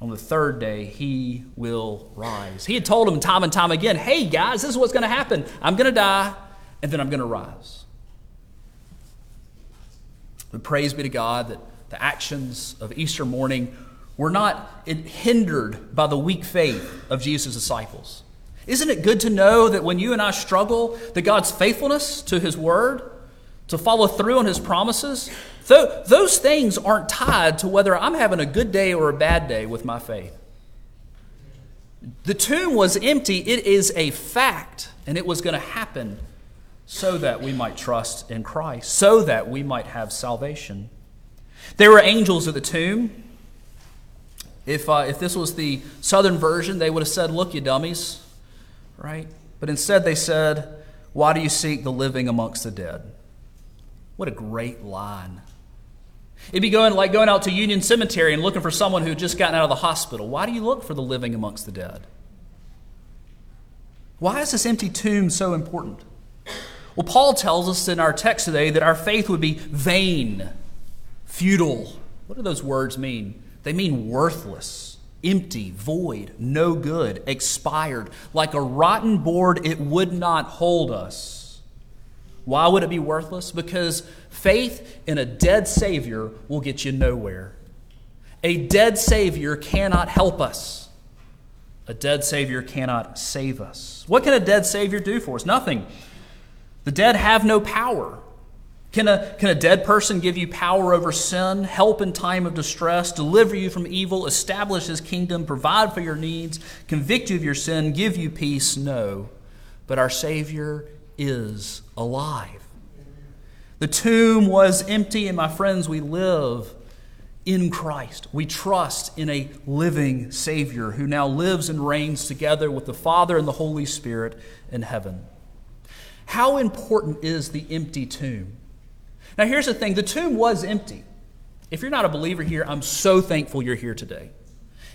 On 0.00 0.08
the 0.08 0.16
third 0.16 0.58
day, 0.58 0.86
he 0.86 1.44
will 1.54 2.10
rise. 2.14 2.64
He 2.64 2.72
had 2.72 2.86
told 2.86 3.08
them 3.08 3.20
time 3.20 3.44
and 3.44 3.52
time 3.52 3.70
again, 3.70 3.96
hey 3.96 4.24
guys, 4.24 4.62
this 4.62 4.70
is 4.70 4.78
what's 4.78 4.92
going 4.92 5.02
to 5.02 5.08
happen. 5.08 5.44
I'm 5.60 5.76
going 5.76 5.86
to 5.86 5.92
die, 5.92 6.34
and 6.82 6.90
then 6.90 6.98
I'm 6.98 7.10
going 7.10 7.20
to 7.20 7.26
rise. 7.26 7.84
But 10.50 10.62
praise 10.62 10.94
be 10.94 11.02
to 11.02 11.10
God 11.10 11.48
that 11.48 11.58
the 11.90 12.02
actions 12.02 12.74
of 12.80 12.96
Easter 12.96 13.26
morning 13.26 13.76
were 14.16 14.30
not 14.30 14.82
hindered 14.86 15.94
by 15.94 16.06
the 16.06 16.18
weak 16.18 16.44
faith 16.44 17.04
of 17.10 17.20
Jesus' 17.22 17.54
disciples. 17.54 18.22
Isn't 18.66 18.88
it 18.88 19.02
good 19.02 19.20
to 19.20 19.30
know 19.30 19.68
that 19.68 19.84
when 19.84 19.98
you 19.98 20.12
and 20.12 20.22
I 20.22 20.30
struggle, 20.30 20.98
that 21.14 21.22
God's 21.22 21.50
faithfulness 21.50 22.22
to 22.22 22.40
His 22.40 22.56
Word, 22.56 23.02
to 23.68 23.78
follow 23.78 24.06
through 24.06 24.38
on 24.38 24.46
His 24.46 24.58
promises, 24.58 25.30
th- 25.66 26.06
those 26.06 26.38
things 26.38 26.78
aren't 26.78 27.08
tied 27.08 27.58
to 27.58 27.68
whether 27.68 27.96
I'm 27.96 28.14
having 28.14 28.40
a 28.40 28.46
good 28.46 28.72
day 28.72 28.94
or 28.94 29.08
a 29.08 29.14
bad 29.14 29.48
day 29.48 29.66
with 29.66 29.84
my 29.84 29.98
faith. 29.98 30.36
The 32.24 32.34
tomb 32.34 32.74
was 32.74 32.96
empty, 32.98 33.38
it 33.38 33.66
is 33.66 33.92
a 33.96 34.10
fact, 34.10 34.90
and 35.06 35.18
it 35.18 35.26
was 35.26 35.40
going 35.40 35.54
to 35.54 35.66
happen 35.66 36.18
so 36.86 37.16
that 37.18 37.42
we 37.42 37.52
might 37.52 37.76
trust 37.76 38.30
in 38.30 38.42
Christ, 38.42 38.92
so 38.92 39.22
that 39.22 39.48
we 39.48 39.62
might 39.62 39.86
have 39.86 40.12
salvation. 40.12 40.90
There 41.78 41.90
were 41.90 42.00
angels 42.00 42.46
at 42.46 42.54
the 42.54 42.60
tomb. 42.60 43.23
If, 44.66 44.88
uh, 44.88 45.04
if 45.06 45.18
this 45.18 45.36
was 45.36 45.54
the 45.54 45.80
southern 46.00 46.38
version, 46.38 46.78
they 46.78 46.90
would 46.90 47.02
have 47.02 47.08
said, 47.08 47.30
Look, 47.30 47.54
you 47.54 47.60
dummies, 47.60 48.22
right? 48.96 49.26
But 49.60 49.68
instead, 49.68 50.04
they 50.04 50.14
said, 50.14 50.82
Why 51.12 51.32
do 51.32 51.40
you 51.40 51.48
seek 51.48 51.84
the 51.84 51.92
living 51.92 52.28
amongst 52.28 52.64
the 52.64 52.70
dead? 52.70 53.12
What 54.16 54.28
a 54.28 54.32
great 54.32 54.82
line. 54.82 55.42
It'd 56.48 56.62
be 56.62 56.70
going 56.70 56.94
like 56.94 57.12
going 57.12 57.28
out 57.28 57.42
to 57.42 57.50
Union 57.50 57.80
Cemetery 57.80 58.34
and 58.34 58.42
looking 58.42 58.62
for 58.62 58.70
someone 58.70 59.02
who 59.02 59.10
had 59.10 59.18
just 59.18 59.38
gotten 59.38 59.54
out 59.54 59.64
of 59.64 59.70
the 59.70 59.76
hospital. 59.76 60.28
Why 60.28 60.46
do 60.46 60.52
you 60.52 60.62
look 60.62 60.84
for 60.84 60.94
the 60.94 61.02
living 61.02 61.34
amongst 61.34 61.66
the 61.66 61.72
dead? 61.72 62.06
Why 64.18 64.40
is 64.40 64.52
this 64.52 64.64
empty 64.66 64.88
tomb 64.88 65.30
so 65.30 65.54
important? 65.54 66.00
Well, 66.96 67.04
Paul 67.04 67.34
tells 67.34 67.68
us 67.68 67.88
in 67.88 67.98
our 67.98 68.12
text 68.12 68.44
today 68.44 68.70
that 68.70 68.82
our 68.82 68.94
faith 68.94 69.28
would 69.28 69.40
be 69.40 69.54
vain, 69.54 70.50
futile. 71.24 71.98
What 72.26 72.36
do 72.36 72.42
those 72.42 72.62
words 72.62 72.96
mean? 72.96 73.42
They 73.64 73.72
mean 73.72 74.08
worthless, 74.08 74.98
empty, 75.24 75.72
void, 75.72 76.34
no 76.38 76.74
good, 76.74 77.22
expired. 77.26 78.10
Like 78.32 78.54
a 78.54 78.60
rotten 78.60 79.18
board, 79.18 79.66
it 79.66 79.80
would 79.80 80.12
not 80.12 80.44
hold 80.46 80.90
us. 80.90 81.60
Why 82.44 82.68
would 82.68 82.82
it 82.82 82.90
be 82.90 82.98
worthless? 82.98 83.50
Because 83.50 84.08
faith 84.28 85.00
in 85.06 85.16
a 85.16 85.24
dead 85.24 85.66
Savior 85.66 86.30
will 86.46 86.60
get 86.60 86.84
you 86.84 86.92
nowhere. 86.92 87.56
A 88.42 88.66
dead 88.66 88.98
Savior 88.98 89.56
cannot 89.56 90.10
help 90.10 90.40
us. 90.40 90.90
A 91.86 91.94
dead 91.94 92.22
Savior 92.22 92.62
cannot 92.62 93.18
save 93.18 93.62
us. 93.62 94.04
What 94.06 94.24
can 94.24 94.34
a 94.34 94.40
dead 94.40 94.66
Savior 94.66 95.00
do 95.00 95.20
for 95.20 95.36
us? 95.36 95.46
Nothing. 95.46 95.86
The 96.84 96.92
dead 96.92 97.16
have 97.16 97.44
no 97.44 97.60
power. 97.60 98.18
Can 98.94 99.08
a, 99.08 99.34
can 99.40 99.48
a 99.48 99.56
dead 99.56 99.84
person 99.84 100.20
give 100.20 100.38
you 100.38 100.46
power 100.46 100.94
over 100.94 101.10
sin, 101.10 101.64
help 101.64 102.00
in 102.00 102.12
time 102.12 102.46
of 102.46 102.54
distress, 102.54 103.10
deliver 103.10 103.56
you 103.56 103.68
from 103.68 103.88
evil, 103.88 104.24
establish 104.24 104.86
his 104.86 105.00
kingdom, 105.00 105.46
provide 105.46 105.92
for 105.92 106.00
your 106.00 106.14
needs, 106.14 106.60
convict 106.86 107.28
you 107.28 107.34
of 107.34 107.42
your 107.42 107.56
sin, 107.56 107.92
give 107.92 108.16
you 108.16 108.30
peace? 108.30 108.76
No. 108.76 109.30
But 109.88 109.98
our 109.98 110.08
Savior 110.08 110.86
is 111.18 111.82
alive. 111.96 112.62
The 113.80 113.88
tomb 113.88 114.46
was 114.46 114.88
empty, 114.88 115.26
and 115.26 115.36
my 115.36 115.48
friends, 115.48 115.88
we 115.88 115.98
live 115.98 116.72
in 117.44 117.70
Christ. 117.70 118.28
We 118.32 118.46
trust 118.46 119.18
in 119.18 119.28
a 119.28 119.50
living 119.66 120.30
Savior 120.30 120.92
who 120.92 121.08
now 121.08 121.26
lives 121.26 121.68
and 121.68 121.84
reigns 121.84 122.28
together 122.28 122.70
with 122.70 122.86
the 122.86 122.94
Father 122.94 123.38
and 123.38 123.48
the 123.48 123.52
Holy 123.52 123.86
Spirit 123.86 124.38
in 124.70 124.82
heaven. 124.82 125.26
How 126.26 126.58
important 126.58 127.24
is 127.24 127.48
the 127.48 127.66
empty 127.70 128.06
tomb? 128.06 128.58
Now, 129.36 129.46
here's 129.46 129.66
the 129.66 129.74
thing 129.74 129.94
the 129.94 130.02
tomb 130.02 130.36
was 130.36 130.64
empty. 130.64 131.04
If 131.70 131.82
you're 131.82 131.90
not 131.90 132.04
a 132.04 132.08
believer 132.08 132.42
here, 132.42 132.64
I'm 132.66 132.82
so 132.82 133.20
thankful 133.20 133.62
you're 133.62 133.74
here 133.74 133.94
today. 133.94 134.30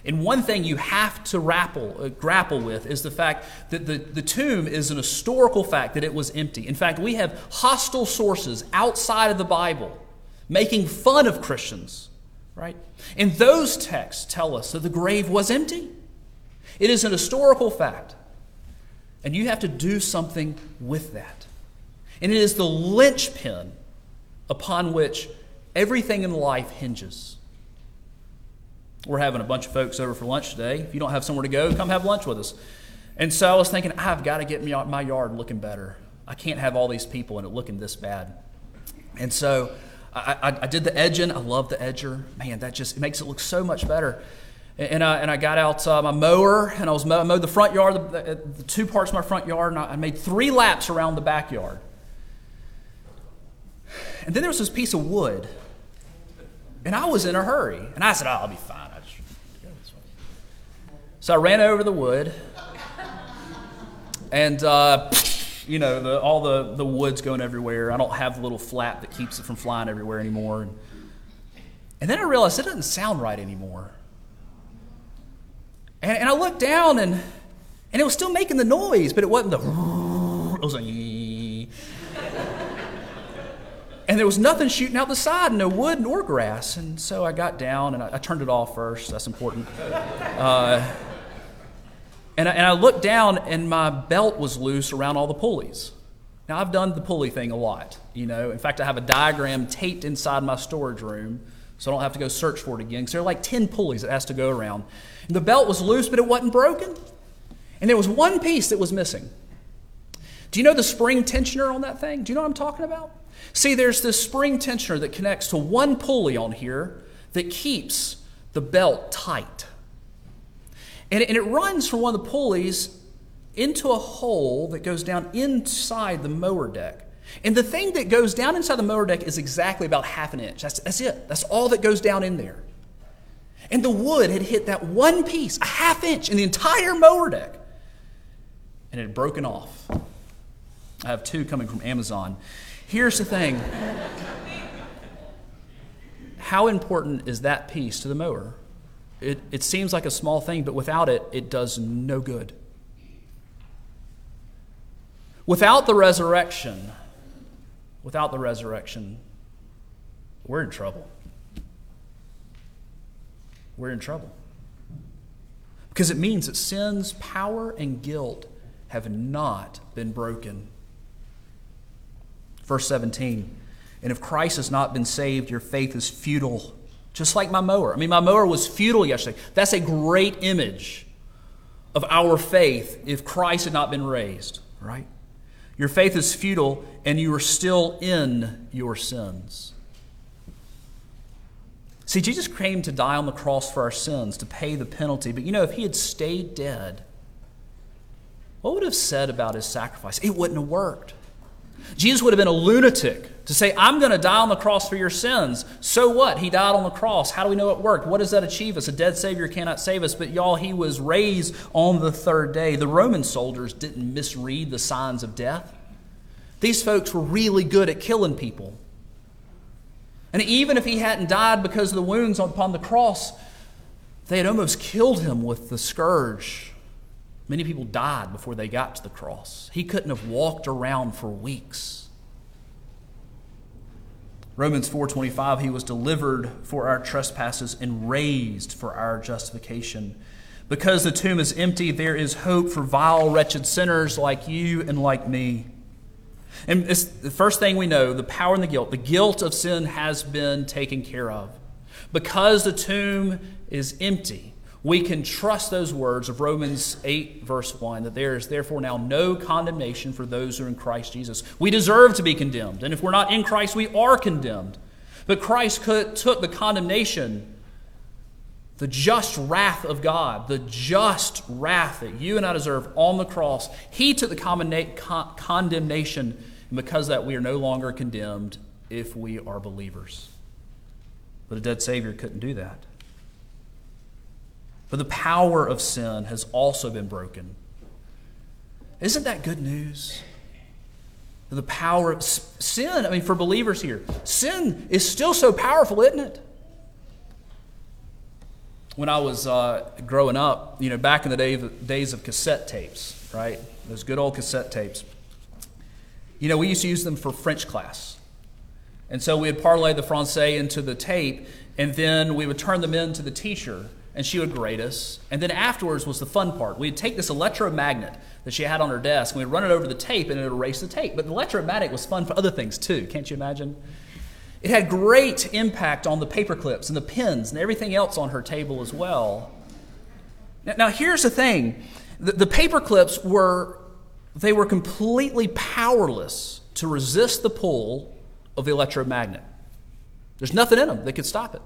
And 0.05 0.23
one 0.23 0.43
thing 0.43 0.63
you 0.63 0.77
have 0.77 1.23
to 1.25 1.39
grapple, 1.39 1.95
uh, 1.99 2.07
grapple 2.09 2.61
with 2.61 2.85
is 2.85 3.01
the 3.01 3.11
fact 3.11 3.45
that 3.69 3.85
the, 3.85 3.97
the 3.97 4.21
tomb 4.21 4.67
is 4.67 4.91
an 4.91 4.97
historical 4.97 5.63
fact 5.63 5.93
that 5.95 6.03
it 6.03 6.13
was 6.13 6.31
empty. 6.31 6.67
In 6.67 6.75
fact, 6.75 6.99
we 6.99 7.15
have 7.15 7.37
hostile 7.51 8.05
sources 8.05 8.63
outside 8.71 9.29
of 9.29 9.37
the 9.37 9.43
Bible 9.43 9.97
making 10.47 10.87
fun 10.87 11.27
of 11.27 11.41
Christians, 11.41 12.09
right? 12.55 12.75
And 13.17 13.33
those 13.33 13.77
texts 13.77 14.25
tell 14.33 14.55
us 14.55 14.71
that 14.71 14.79
the 14.79 14.89
grave 14.89 15.29
was 15.29 15.51
empty. 15.51 15.89
It 16.79 16.89
is 16.89 17.03
an 17.03 17.11
historical 17.11 17.69
fact. 17.69 18.15
And 19.23 19.35
you 19.35 19.47
have 19.49 19.59
to 19.59 19.67
do 19.67 19.99
something 19.99 20.55
with 20.79 21.13
that. 21.13 21.45
And 22.21 22.31
it 22.31 22.37
is 22.37 22.55
the 22.55 22.65
linchpin 22.65 23.73
upon 24.49 24.93
which 24.93 25.29
everything 25.75 26.23
in 26.23 26.33
life 26.33 26.69
hinges. 26.71 27.37
We're 29.05 29.19
having 29.19 29.41
a 29.41 29.45
bunch 29.45 29.67
of 29.67 29.73
folks 29.73 29.99
over 29.99 30.13
for 30.13 30.25
lunch 30.25 30.51
today. 30.51 30.79
If 30.79 30.93
you 30.93 30.99
don't 30.99 31.11
have 31.11 31.23
somewhere 31.23 31.43
to 31.43 31.49
go, 31.49 31.73
come 31.73 31.89
have 31.89 32.05
lunch 32.05 32.25
with 32.25 32.39
us. 32.39 32.53
And 33.15 33.33
so 33.33 33.51
I 33.51 33.55
was 33.55 33.69
thinking, 33.69 33.93
I've 33.97 34.23
got 34.23 34.37
to 34.37 34.45
get 34.45 34.63
my 34.63 35.01
yard 35.01 35.33
looking 35.33 35.59
better. 35.59 35.97
I 36.27 36.35
can't 36.35 36.59
have 36.59 36.75
all 36.75 36.87
these 36.87 37.05
people 37.05 37.37
and 37.37 37.47
it 37.47 37.51
looking 37.51 37.79
this 37.79 37.95
bad. 37.95 38.33
And 39.17 39.31
so 39.31 39.75
I, 40.13 40.37
I, 40.41 40.59
I 40.63 40.67
did 40.67 40.83
the 40.83 40.95
edging. 40.97 41.31
I 41.31 41.39
love 41.39 41.69
the 41.69 41.77
edger. 41.77 42.23
Man, 42.37 42.59
that 42.59 42.73
just 42.73 42.99
makes 42.99 43.21
it 43.21 43.25
look 43.25 43.39
so 43.39 43.63
much 43.63 43.87
better 43.87 44.21
and 44.79 45.03
I, 45.03 45.17
and 45.17 45.29
I 45.29 45.35
got 45.35 45.57
out 45.57 45.85
uh, 45.85 46.01
my 46.01 46.11
mower 46.11 46.69
and 46.69 46.89
I 46.89 46.93
was 46.93 47.05
mow, 47.05 47.23
mowed 47.25 47.41
the 47.41 47.47
front 47.47 47.73
yard, 47.73 47.95
the, 47.95 48.39
the, 48.55 48.63
two 48.63 48.85
parts 48.85 49.11
of 49.11 49.15
my 49.15 49.21
front 49.21 49.45
yard, 49.45 49.73
and 49.73 49.79
I 49.79 49.97
made 49.97 50.17
three 50.17 50.51
laps 50.51 50.89
around 50.89 51.15
the 51.15 51.21
backyard. 51.21 51.79
And 54.25 54.35
then 54.35 54.43
there 54.43 54.49
was 54.49 54.59
this 54.59 54.69
piece 54.69 54.93
of 54.93 55.05
wood, 55.05 55.47
and 56.85 56.95
I 56.95 57.05
was 57.05 57.25
in 57.25 57.35
a 57.35 57.43
hurry, 57.43 57.81
and 57.95 58.03
I 58.03 58.13
said, 58.13 58.27
"Oh, 58.27 58.31
I'll 58.31 58.47
be 58.47 58.55
fine." 58.55 58.91
I 58.91 58.99
just, 58.99 59.17
so 61.19 61.33
I 61.33 61.37
ran 61.37 61.61
over 61.61 61.83
the 61.83 61.91
wood, 61.91 62.33
and 64.31 64.63
uh, 64.63 65.09
you 65.67 65.79
know, 65.79 66.01
the, 66.01 66.19
all 66.19 66.41
the 66.41 66.75
the 66.75 66.85
wood's 66.85 67.21
going 67.21 67.41
everywhere. 67.41 67.91
I 67.91 67.97
don't 67.97 68.13
have 68.13 68.35
the 68.35 68.41
little 68.41 68.59
flap 68.59 69.01
that 69.01 69.11
keeps 69.11 69.39
it 69.39 69.43
from 69.43 69.55
flying 69.55 69.89
everywhere 69.89 70.19
anymore. 70.19 70.63
And, 70.63 70.77
and 72.01 72.09
then 72.09 72.19
I 72.19 72.23
realized 72.23 72.59
it 72.59 72.63
doesn't 72.63 72.83
sound 72.83 73.21
right 73.21 73.39
anymore. 73.39 73.91
And, 76.01 76.17
and 76.17 76.29
I 76.29 76.33
looked 76.33 76.59
down 76.59 76.97
and, 76.97 77.13
and 77.91 78.01
it 78.01 78.05
was 78.05 78.13
still 78.13 78.31
making 78.31 78.57
the 78.57 78.63
noise, 78.63 79.11
but 79.11 79.23
it 79.23 79.29
wasn't 79.29 79.51
the. 79.51 79.57
It 79.57 80.63
was 80.63 80.73
like. 80.73 80.85
And 84.09 84.17
there 84.17 84.25
was 84.25 84.39
nothing 84.39 84.69
shooting 84.69 84.97
out 84.97 85.07
the 85.07 85.15
side, 85.15 85.53
no 85.53 85.67
wood 85.67 86.01
nor 86.01 86.23
grass. 86.23 86.77
And 86.77 86.99
so 86.99 87.23
I 87.23 87.31
got 87.31 87.59
down 87.59 87.93
and 87.93 88.01
I, 88.01 88.09
I 88.13 88.17
turned 88.17 88.41
it 88.41 88.49
off 88.49 88.73
first. 88.73 89.11
That's 89.11 89.27
important. 89.27 89.67
Uh, 89.79 90.83
and, 92.35 92.49
I, 92.49 92.53
and 92.53 92.65
I 92.65 92.71
looked 92.71 93.03
down 93.03 93.37
and 93.37 93.69
my 93.69 93.91
belt 93.91 94.39
was 94.39 94.57
loose 94.57 94.91
around 94.91 95.17
all 95.17 95.27
the 95.27 95.35
pulleys. 95.35 95.91
Now, 96.47 96.57
I've 96.57 96.71
done 96.71 96.95
the 96.95 97.01
pulley 97.01 97.29
thing 97.29 97.51
a 97.51 97.55
lot, 97.55 97.99
you 98.15 98.25
know. 98.25 98.49
In 98.49 98.57
fact, 98.57 98.81
I 98.81 98.85
have 98.85 98.97
a 98.97 99.01
diagram 99.01 99.67
taped 99.67 100.03
inside 100.03 100.41
my 100.41 100.55
storage 100.55 101.01
room 101.01 101.41
so 101.77 101.91
I 101.91 101.93
don't 101.93 102.01
have 102.01 102.13
to 102.13 102.19
go 102.19 102.29
search 102.29 102.61
for 102.61 102.79
it 102.79 102.81
again 102.81 103.01
because 103.01 103.11
there 103.11 103.21
are 103.21 103.25
like 103.25 103.43
10 103.43 103.67
pulleys 103.67 104.01
that 104.01 104.09
has 104.09 104.25
to 104.25 104.33
go 104.33 104.49
around. 104.49 104.85
And 105.27 105.35
the 105.35 105.41
belt 105.41 105.67
was 105.67 105.83
loose, 105.83 106.09
but 106.09 106.17
it 106.17 106.25
wasn't 106.25 106.51
broken. 106.51 106.95
And 107.79 107.87
there 107.87 107.97
was 107.97 108.07
one 108.07 108.39
piece 108.39 108.69
that 108.69 108.79
was 108.79 108.91
missing. 108.91 109.29
Do 110.49 110.59
you 110.59 110.63
know 110.63 110.73
the 110.73 110.81
spring 110.81 111.23
tensioner 111.23 111.71
on 111.71 111.81
that 111.81 112.01
thing? 112.01 112.23
Do 112.23 112.31
you 112.31 112.35
know 112.35 112.41
what 112.41 112.47
I'm 112.47 112.53
talking 112.55 112.85
about? 112.85 113.11
See, 113.53 113.75
there's 113.75 114.01
this 114.01 114.21
spring 114.21 114.59
tensioner 114.59 114.99
that 114.99 115.11
connects 115.11 115.47
to 115.47 115.57
one 115.57 115.95
pulley 115.95 116.37
on 116.37 116.51
here 116.51 117.01
that 117.33 117.49
keeps 117.49 118.17
the 118.53 118.61
belt 118.61 119.11
tight. 119.11 119.67
And 121.11 121.21
it, 121.21 121.41
runs 121.43 121.87
from 121.87 122.01
one 122.01 122.13
of 122.13 122.23
the 122.23 122.29
pulleys 122.29 122.95
into 123.55 123.89
a 123.89 123.97
hole 123.97 124.67
that 124.69 124.79
goes 124.79 125.03
down 125.03 125.29
inside 125.33 126.21
the 126.21 126.29
mower 126.29 126.67
deck. 126.67 127.05
And 127.43 127.55
the 127.55 127.63
thing 127.63 127.93
that 127.93 128.09
goes 128.09 128.33
down 128.33 128.55
inside 128.55 128.75
the 128.75 128.83
mower 128.83 129.05
deck 129.05 129.23
is 129.23 129.37
exactly 129.37 129.85
about 129.85 130.05
half 130.05 130.33
an 130.33 130.39
inch. 130.39 130.61
That's, 130.61 130.79
that's 130.79 131.01
it. 131.01 131.27
That's 131.27 131.43
all 131.43 131.69
that 131.69 131.81
goes 131.81 132.01
down 132.01 132.23
in 132.23 132.37
there. 132.37 132.63
And 133.71 133.83
the 133.83 133.89
wood 133.89 134.29
had 134.29 134.41
hit 134.41 134.65
that 134.67 134.85
one 134.85 135.23
piece, 135.23 135.59
a 135.59 135.65
half 135.65 136.03
inch, 136.03 136.29
in 136.29 136.37
the 136.37 136.43
entire 136.43 136.95
mower 136.95 137.29
deck. 137.29 137.55
And 138.91 138.99
it 138.99 139.05
had 139.05 139.13
broken 139.13 139.45
off. 139.45 139.87
I 141.03 141.07
have 141.07 141.23
two 141.23 141.45
coming 141.45 141.67
from 141.67 141.81
Amazon. 141.83 142.37
Here's 142.89 143.19
the 143.19 143.25
thing 143.25 143.61
how 146.39 146.65
important 146.65 147.27
is 147.27 147.41
that 147.41 147.67
piece 147.67 147.99
to 147.99 148.07
the 148.07 148.15
mower? 148.15 148.55
It, 149.21 149.39
it 149.51 149.61
seems 149.61 149.93
like 149.93 150.07
a 150.07 150.11
small 150.11 150.41
thing, 150.41 150.63
but 150.63 150.73
without 150.73 151.07
it, 151.07 151.21
it 151.31 151.51
does 151.51 151.77
no 151.77 152.19
good. 152.19 152.51
Without 155.45 155.85
the 155.85 155.93
resurrection, 155.93 156.91
without 158.01 158.31
the 158.31 158.39
resurrection, 158.39 159.19
we're 160.47 160.63
in 160.63 160.71
trouble. 160.71 161.07
We're 163.77 163.91
in 163.91 163.99
trouble. 163.99 164.31
Because 165.89 166.09
it 166.09 166.17
means 166.17 166.47
that 166.47 166.55
sin's 166.55 167.13
power 167.13 167.69
and 167.69 168.01
guilt 168.01 168.47
have 168.87 169.11
not 169.11 169.79
been 169.93 170.11
broken. 170.11 170.69
Verse 172.69 172.87
17 172.87 173.49
And 174.03 174.11
if 174.11 174.21
Christ 174.21 174.57
has 174.57 174.69
not 174.69 174.93
been 174.93 175.03
saved, 175.03 175.49
your 175.49 175.59
faith 175.59 175.95
is 175.95 176.07
futile. 176.07 176.75
just 177.11 177.35
like 177.35 177.49
my 177.51 177.59
mower. 177.59 177.93
I 177.93 177.97
mean, 177.97 178.11
my 178.11 178.19
mower 178.19 178.45
was 178.45 178.67
futile 178.67 179.05
yesterday. 179.05 179.37
That's 179.55 179.73
a 179.73 179.79
great 179.79 180.37
image 180.41 181.07
of 181.95 182.05
our 182.09 182.37
faith 182.37 183.01
if 183.07 183.25
Christ 183.25 183.65
had 183.65 183.73
not 183.73 183.89
been 183.89 184.03
raised, 184.03 184.59
right? 184.79 185.07
Your 185.77 185.89
faith 185.89 186.15
is 186.15 186.35
futile 186.35 186.85
and 187.03 187.19
you 187.19 187.33
are 187.33 187.39
still 187.39 187.97
in 187.99 188.67
your 188.71 188.95
sins. 188.95 189.73
See, 192.05 192.21
Jesus 192.21 192.47
came 192.47 192.83
to 192.83 192.91
die 192.91 193.15
on 193.15 193.25
the 193.25 193.31
cross 193.31 193.73
for 193.73 193.81
our 193.81 193.91
sins, 193.91 194.37
to 194.37 194.45
pay 194.45 194.75
the 194.75 194.85
penalty. 194.85 195.31
But 195.31 195.43
you 195.43 195.51
know, 195.51 195.63
if 195.63 195.73
he 195.73 195.83
had 195.83 195.95
stayed 195.95 196.53
dead, 196.53 197.03
what 198.61 198.75
would 198.75 198.83
have 198.83 198.95
said 198.95 199.29
about 199.29 199.55
his 199.55 199.65
sacrifice? 199.65 200.19
It 200.19 200.35
wouldn't 200.35 200.59
have 200.59 200.69
worked. 200.69 201.13
Jesus 201.97 202.21
would 202.21 202.33
have 202.33 202.37
been 202.37 202.47
a 202.47 202.51
lunatic 202.51 203.45
to 203.45 203.53
say, 203.53 203.73
I'm 203.75 203.99
going 203.99 204.11
to 204.11 204.17
die 204.17 204.41
on 204.41 204.49
the 204.49 204.55
cross 204.55 204.87
for 204.87 204.95
your 204.95 205.09
sins. 205.09 205.65
So 205.81 206.09
what? 206.09 206.37
He 206.37 206.49
died 206.49 206.75
on 206.75 206.83
the 206.83 206.91
cross. 206.91 207.31
How 207.31 207.43
do 207.43 207.49
we 207.49 207.55
know 207.55 207.71
it 207.71 207.79
worked? 207.79 208.05
What 208.05 208.19
does 208.19 208.31
that 208.31 208.43
achieve 208.43 208.77
us? 208.77 208.87
A 208.87 208.91
dead 208.91 209.17
Savior 209.17 209.47
cannot 209.47 209.79
save 209.79 210.03
us. 210.03 210.13
But 210.13 210.29
y'all, 210.29 210.55
he 210.55 210.71
was 210.71 210.99
raised 210.99 211.55
on 211.73 211.99
the 211.99 212.11
third 212.11 212.53
day. 212.53 212.75
The 212.75 212.87
Roman 212.87 213.23
soldiers 213.23 213.73
didn't 213.73 214.13
misread 214.13 214.69
the 214.69 214.77
signs 214.77 215.23
of 215.23 215.33
death. 215.33 215.75
These 216.59 216.83
folks 216.83 217.13
were 217.13 217.21
really 217.21 217.63
good 217.63 217.89
at 217.89 217.99
killing 217.99 218.35
people. 218.35 218.77
And 220.31 220.41
even 220.43 220.77
if 220.77 220.85
he 220.85 220.99
hadn't 220.99 221.29
died 221.29 221.63
because 221.63 221.89
of 221.89 221.95
the 221.95 222.03
wounds 222.03 222.39
upon 222.39 222.71
the 222.71 222.79
cross, 222.79 223.33
they 224.27 224.37
had 224.37 224.45
almost 224.45 224.79
killed 224.79 225.21
him 225.21 225.41
with 225.41 225.69
the 225.69 225.77
scourge. 225.77 226.68
Many 227.49 227.63
people 227.63 227.83
died 227.83 228.31
before 228.31 228.53
they 228.53 228.67
got 228.67 228.95
to 228.97 229.03
the 229.03 229.09
cross. 229.09 229.71
He 229.73 229.83
couldn't 229.83 230.09
have 230.09 230.27
walked 230.29 230.67
around 230.67 231.15
for 231.15 231.29
weeks. 231.29 232.07
Romans 234.55 234.87
4:25 234.87 235.61
he 235.61 235.69
was 235.69 235.83
delivered 235.83 236.51
for 236.63 236.87
our 236.87 236.99
trespasses 236.99 237.75
and 237.81 238.07
raised 238.09 238.73
for 238.73 238.93
our 238.93 239.19
justification. 239.19 240.15
Because 240.67 241.03
the 241.03 241.11
tomb 241.11 241.39
is 241.39 241.53
empty 241.53 241.91
there 241.91 242.15
is 242.15 242.35
hope 242.35 242.69
for 242.69 242.83
vile 242.83 243.31
wretched 243.31 243.65
sinners 243.65 244.17
like 244.17 244.47
you 244.47 244.81
and 244.81 245.01
like 245.01 245.27
me. 245.27 245.65
And 246.67 246.83
it's 246.89 247.03
the 247.05 247.31
first 247.31 247.59
thing 247.59 247.77
we 247.77 247.87
know 247.87 248.13
the 248.13 248.23
power 248.23 248.53
and 248.53 248.61
the 248.61 248.67
guilt. 248.67 248.91
The 248.91 248.97
guilt 248.97 249.41
of 249.41 249.55
sin 249.55 249.85
has 249.85 250.21
been 250.21 250.67
taken 250.67 251.01
care 251.01 251.31
of. 251.31 251.57
Because 252.13 252.63
the 252.63 252.73
tomb 252.73 253.39
is 253.69 253.95
empty, 253.99 254.53
we 254.83 255.01
can 255.01 255.23
trust 255.23 255.71
those 255.71 255.93
words 255.93 256.29
of 256.29 256.39
Romans 256.39 256.97
8, 257.03 257.43
verse 257.43 257.79
1, 257.79 258.03
that 258.03 258.15
there 258.15 258.35
is 258.35 258.47
therefore 258.47 258.79
now 258.79 258.97
no 258.97 259.35
condemnation 259.35 260.13
for 260.13 260.25
those 260.25 260.57
who 260.57 260.65
are 260.65 260.67
in 260.67 260.75
Christ 260.75 261.13
Jesus. 261.13 261.43
We 261.59 261.69
deserve 261.69 262.13
to 262.15 262.23
be 262.23 262.33
condemned, 262.33 262.83
and 262.83 262.93
if 262.93 263.03
we're 263.03 263.11
not 263.11 263.31
in 263.31 263.43
Christ, 263.43 263.75
we 263.75 263.87
are 263.89 264.17
condemned. 264.17 264.77
But 265.27 265.41
Christ 265.41 265.83
took 265.83 266.41
the 266.41 266.47
condemnation, 266.47 267.53
the 268.77 268.87
just 268.87 269.37
wrath 269.37 269.83
of 269.83 270.01
God, 270.01 270.47
the 270.47 270.59
just 270.59 271.43
wrath 271.49 271.99
that 271.99 272.19
you 272.21 272.37
and 272.37 272.45
I 272.45 272.53
deserve 272.53 272.87
on 272.95 273.17
the 273.17 273.25
cross. 273.25 273.69
He 273.91 274.13
took 274.13 274.29
the 274.29 275.33
condemnation 275.37 276.43
and 276.69 276.75
because 276.75 277.07
that, 277.07 277.25
we 277.25 277.35
are 277.35 277.41
no 277.41 277.57
longer 277.57 277.91
condemned 277.91 278.57
if 278.89 279.15
we 279.15 279.39
are 279.39 279.59
believers. 279.59 280.29
But 281.47 281.57
a 281.57 281.61
dead 281.61 281.81
Savior 281.81 282.13
couldn't 282.13 282.39
do 282.39 282.53
that. 282.55 282.85
But 284.89 284.97
the 284.97 285.05
power 285.05 285.67
of 285.67 285.81
sin 285.81 286.25
has 286.25 286.45
also 286.51 286.89
been 286.89 287.07
broken. 287.07 287.55
Isn't 288.99 289.23
that 289.23 289.43
good 289.43 289.61
news? 289.61 290.21
The 291.49 291.63
power 291.63 292.11
of 292.11 292.23
sin, 292.23 293.05
I 293.05 293.09
mean, 293.09 293.21
for 293.21 293.33
believers 293.33 293.81
here, 293.81 294.03
sin 294.23 294.87
is 294.89 295.09
still 295.09 295.33
so 295.33 295.51
powerful, 295.51 296.01
isn't 296.01 296.19
it? 296.19 296.45
When 298.95 299.09
I 299.09 299.17
was 299.19 299.47
uh, 299.47 299.89
growing 300.05 300.35
up, 300.35 300.77
you 300.79 300.89
know, 300.89 300.97
back 300.97 301.25
in 301.25 301.31
the 301.31 301.37
day, 301.37 301.55
days 301.55 302.13
of 302.13 302.23
cassette 302.23 302.67
tapes, 302.67 303.29
right? 303.33 303.59
Those 303.87 304.03
good 304.03 304.19
old 304.19 304.35
cassette 304.35 304.71
tapes. 304.71 305.03
You 306.39 306.49
know, 306.49 306.57
we 306.57 306.67
used 306.67 306.81
to 306.83 306.87
use 306.87 307.03
them 307.03 307.15
for 307.15 307.31
French 307.31 307.67
class. 307.67 308.17
And 309.09 309.23
so 309.23 309.37
we 309.37 309.51
would 309.51 309.61
parlay 309.61 309.93
the 309.93 310.03
Francais 310.03 310.55
into 310.55 310.81
the 310.81 310.93
tape, 310.93 311.47
and 311.77 311.95
then 311.95 312.35
we 312.35 312.45
would 312.45 312.59
turn 312.59 312.81
them 312.81 312.93
into 312.93 313.21
the 313.21 313.31
teacher, 313.31 313.87
and 314.15 314.25
she 314.25 314.39
would 314.39 314.53
grade 314.53 314.81
us. 314.81 315.19
And 315.31 315.41
then 315.41 315.51
afterwards 315.51 316.05
was 316.05 316.19
the 316.19 316.25
fun 316.25 316.57
part. 316.57 316.79
We'd 316.79 316.97
take 316.97 317.15
this 317.15 317.29
electromagnet 317.29 318.17
that 318.43 318.53
she 318.53 318.63
had 318.63 318.81
on 318.81 318.89
her 318.89 318.97
desk, 318.97 319.35
and 319.35 319.39
we'd 319.39 319.51
run 319.51 319.63
it 319.63 319.71
over 319.71 319.87
the 319.87 319.93
tape, 319.93 320.29
and 320.29 320.39
it 320.39 320.43
would 320.43 320.53
erase 320.53 320.81
the 320.81 320.87
tape. 320.87 321.15
But 321.15 321.25
the 321.25 321.31
electromagnet 321.31 321.91
was 321.91 322.05
fun 322.05 322.25
for 322.25 322.37
other 322.37 322.51
things 322.51 322.77
too, 322.77 323.07
can't 323.07 323.29
you 323.29 323.35
imagine? 323.35 323.75
It 324.61 324.71
had 324.71 324.89
great 324.89 325.53
impact 325.53 326.05
on 326.05 326.19
the 326.19 326.25
paper 326.25 326.55
clips 326.55 326.89
and 326.89 326.97
the 326.97 327.01
pens 327.01 327.51
and 327.51 327.59
everything 327.59 327.95
else 327.95 328.17
on 328.17 328.29
her 328.29 328.41
table 328.41 328.81
as 328.81 328.93
well. 328.93 329.51
Now, 330.65 330.73
now 330.77 330.89
here's 330.89 331.23
the 331.23 331.29
thing 331.29 331.83
the, 332.19 332.33
the 332.33 332.47
paper 332.47 332.81
clips 332.81 333.23
were 333.23 333.79
they 334.35 334.53
were 334.53 334.65
completely 334.65 335.47
powerless 335.47 336.61
to 336.75 336.87
resist 336.87 337.41
the 337.41 337.49
pull 337.49 338.15
of 338.57 338.65
the 338.65 338.71
electromagnet. 338.71 339.43
There's 340.37 340.53
nothing 340.53 340.79
in 340.79 340.87
them 340.87 341.05
that 341.05 341.13
could 341.13 341.25
stop 341.25 341.55
it. 341.55 341.61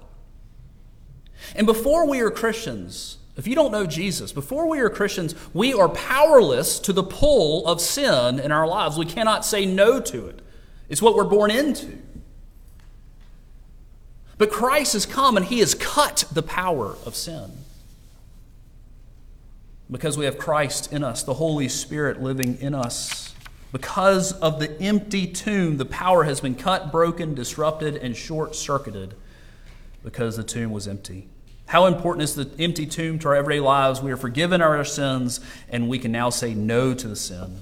And 1.54 1.66
before 1.66 2.06
we 2.06 2.20
are 2.20 2.30
Christians, 2.30 3.18
if 3.36 3.46
you 3.46 3.54
don't 3.54 3.72
know 3.72 3.86
Jesus, 3.86 4.32
before 4.32 4.68
we 4.68 4.78
are 4.78 4.88
Christians, 4.88 5.34
we 5.52 5.74
are 5.74 5.88
powerless 5.88 6.78
to 6.80 6.92
the 6.92 7.02
pull 7.02 7.66
of 7.66 7.80
sin 7.80 8.38
in 8.38 8.52
our 8.52 8.66
lives. 8.66 8.96
We 8.96 9.06
cannot 9.06 9.44
say 9.44 9.66
no 9.66 10.00
to 10.00 10.28
it. 10.28 10.40
It's 10.88 11.02
what 11.02 11.16
we're 11.16 11.24
born 11.24 11.50
into. 11.50 11.98
But 14.38 14.50
Christ 14.50 14.92
has 14.92 15.06
come 15.06 15.36
and 15.36 15.46
he 15.46 15.60
has 15.60 15.74
cut 15.74 16.24
the 16.32 16.42
power 16.42 16.96
of 17.04 17.14
sin 17.14 17.50
because 19.90 20.16
we 20.16 20.24
have 20.24 20.38
Christ 20.38 20.92
in 20.92 21.04
us, 21.04 21.22
the 21.22 21.34
Holy 21.34 21.68
Spirit 21.68 22.22
living 22.22 22.58
in 22.60 22.74
us. 22.74 23.34
Because 23.70 24.32
of 24.32 24.60
the 24.60 24.80
empty 24.80 25.26
tomb, 25.26 25.76
the 25.76 25.84
power 25.84 26.24
has 26.24 26.40
been 26.40 26.54
cut, 26.54 26.92
broken, 26.92 27.34
disrupted, 27.34 27.96
and 27.96 28.16
short 28.16 28.54
circuited 28.54 29.14
because 30.04 30.36
the 30.36 30.44
tomb 30.44 30.70
was 30.70 30.86
empty. 30.86 31.26
How 31.66 31.86
important 31.86 32.22
is 32.22 32.34
the 32.34 32.48
empty 32.58 32.86
tomb 32.86 33.18
to 33.20 33.28
our 33.28 33.34
everyday 33.34 33.60
lives? 33.60 34.00
We 34.00 34.12
are 34.12 34.16
forgiven 34.16 34.60
our 34.60 34.84
sins, 34.84 35.40
and 35.68 35.88
we 35.88 35.98
can 35.98 36.12
now 36.12 36.30
say 36.30 36.54
no 36.54 36.94
to 36.94 37.08
the 37.08 37.16
sin 37.16 37.58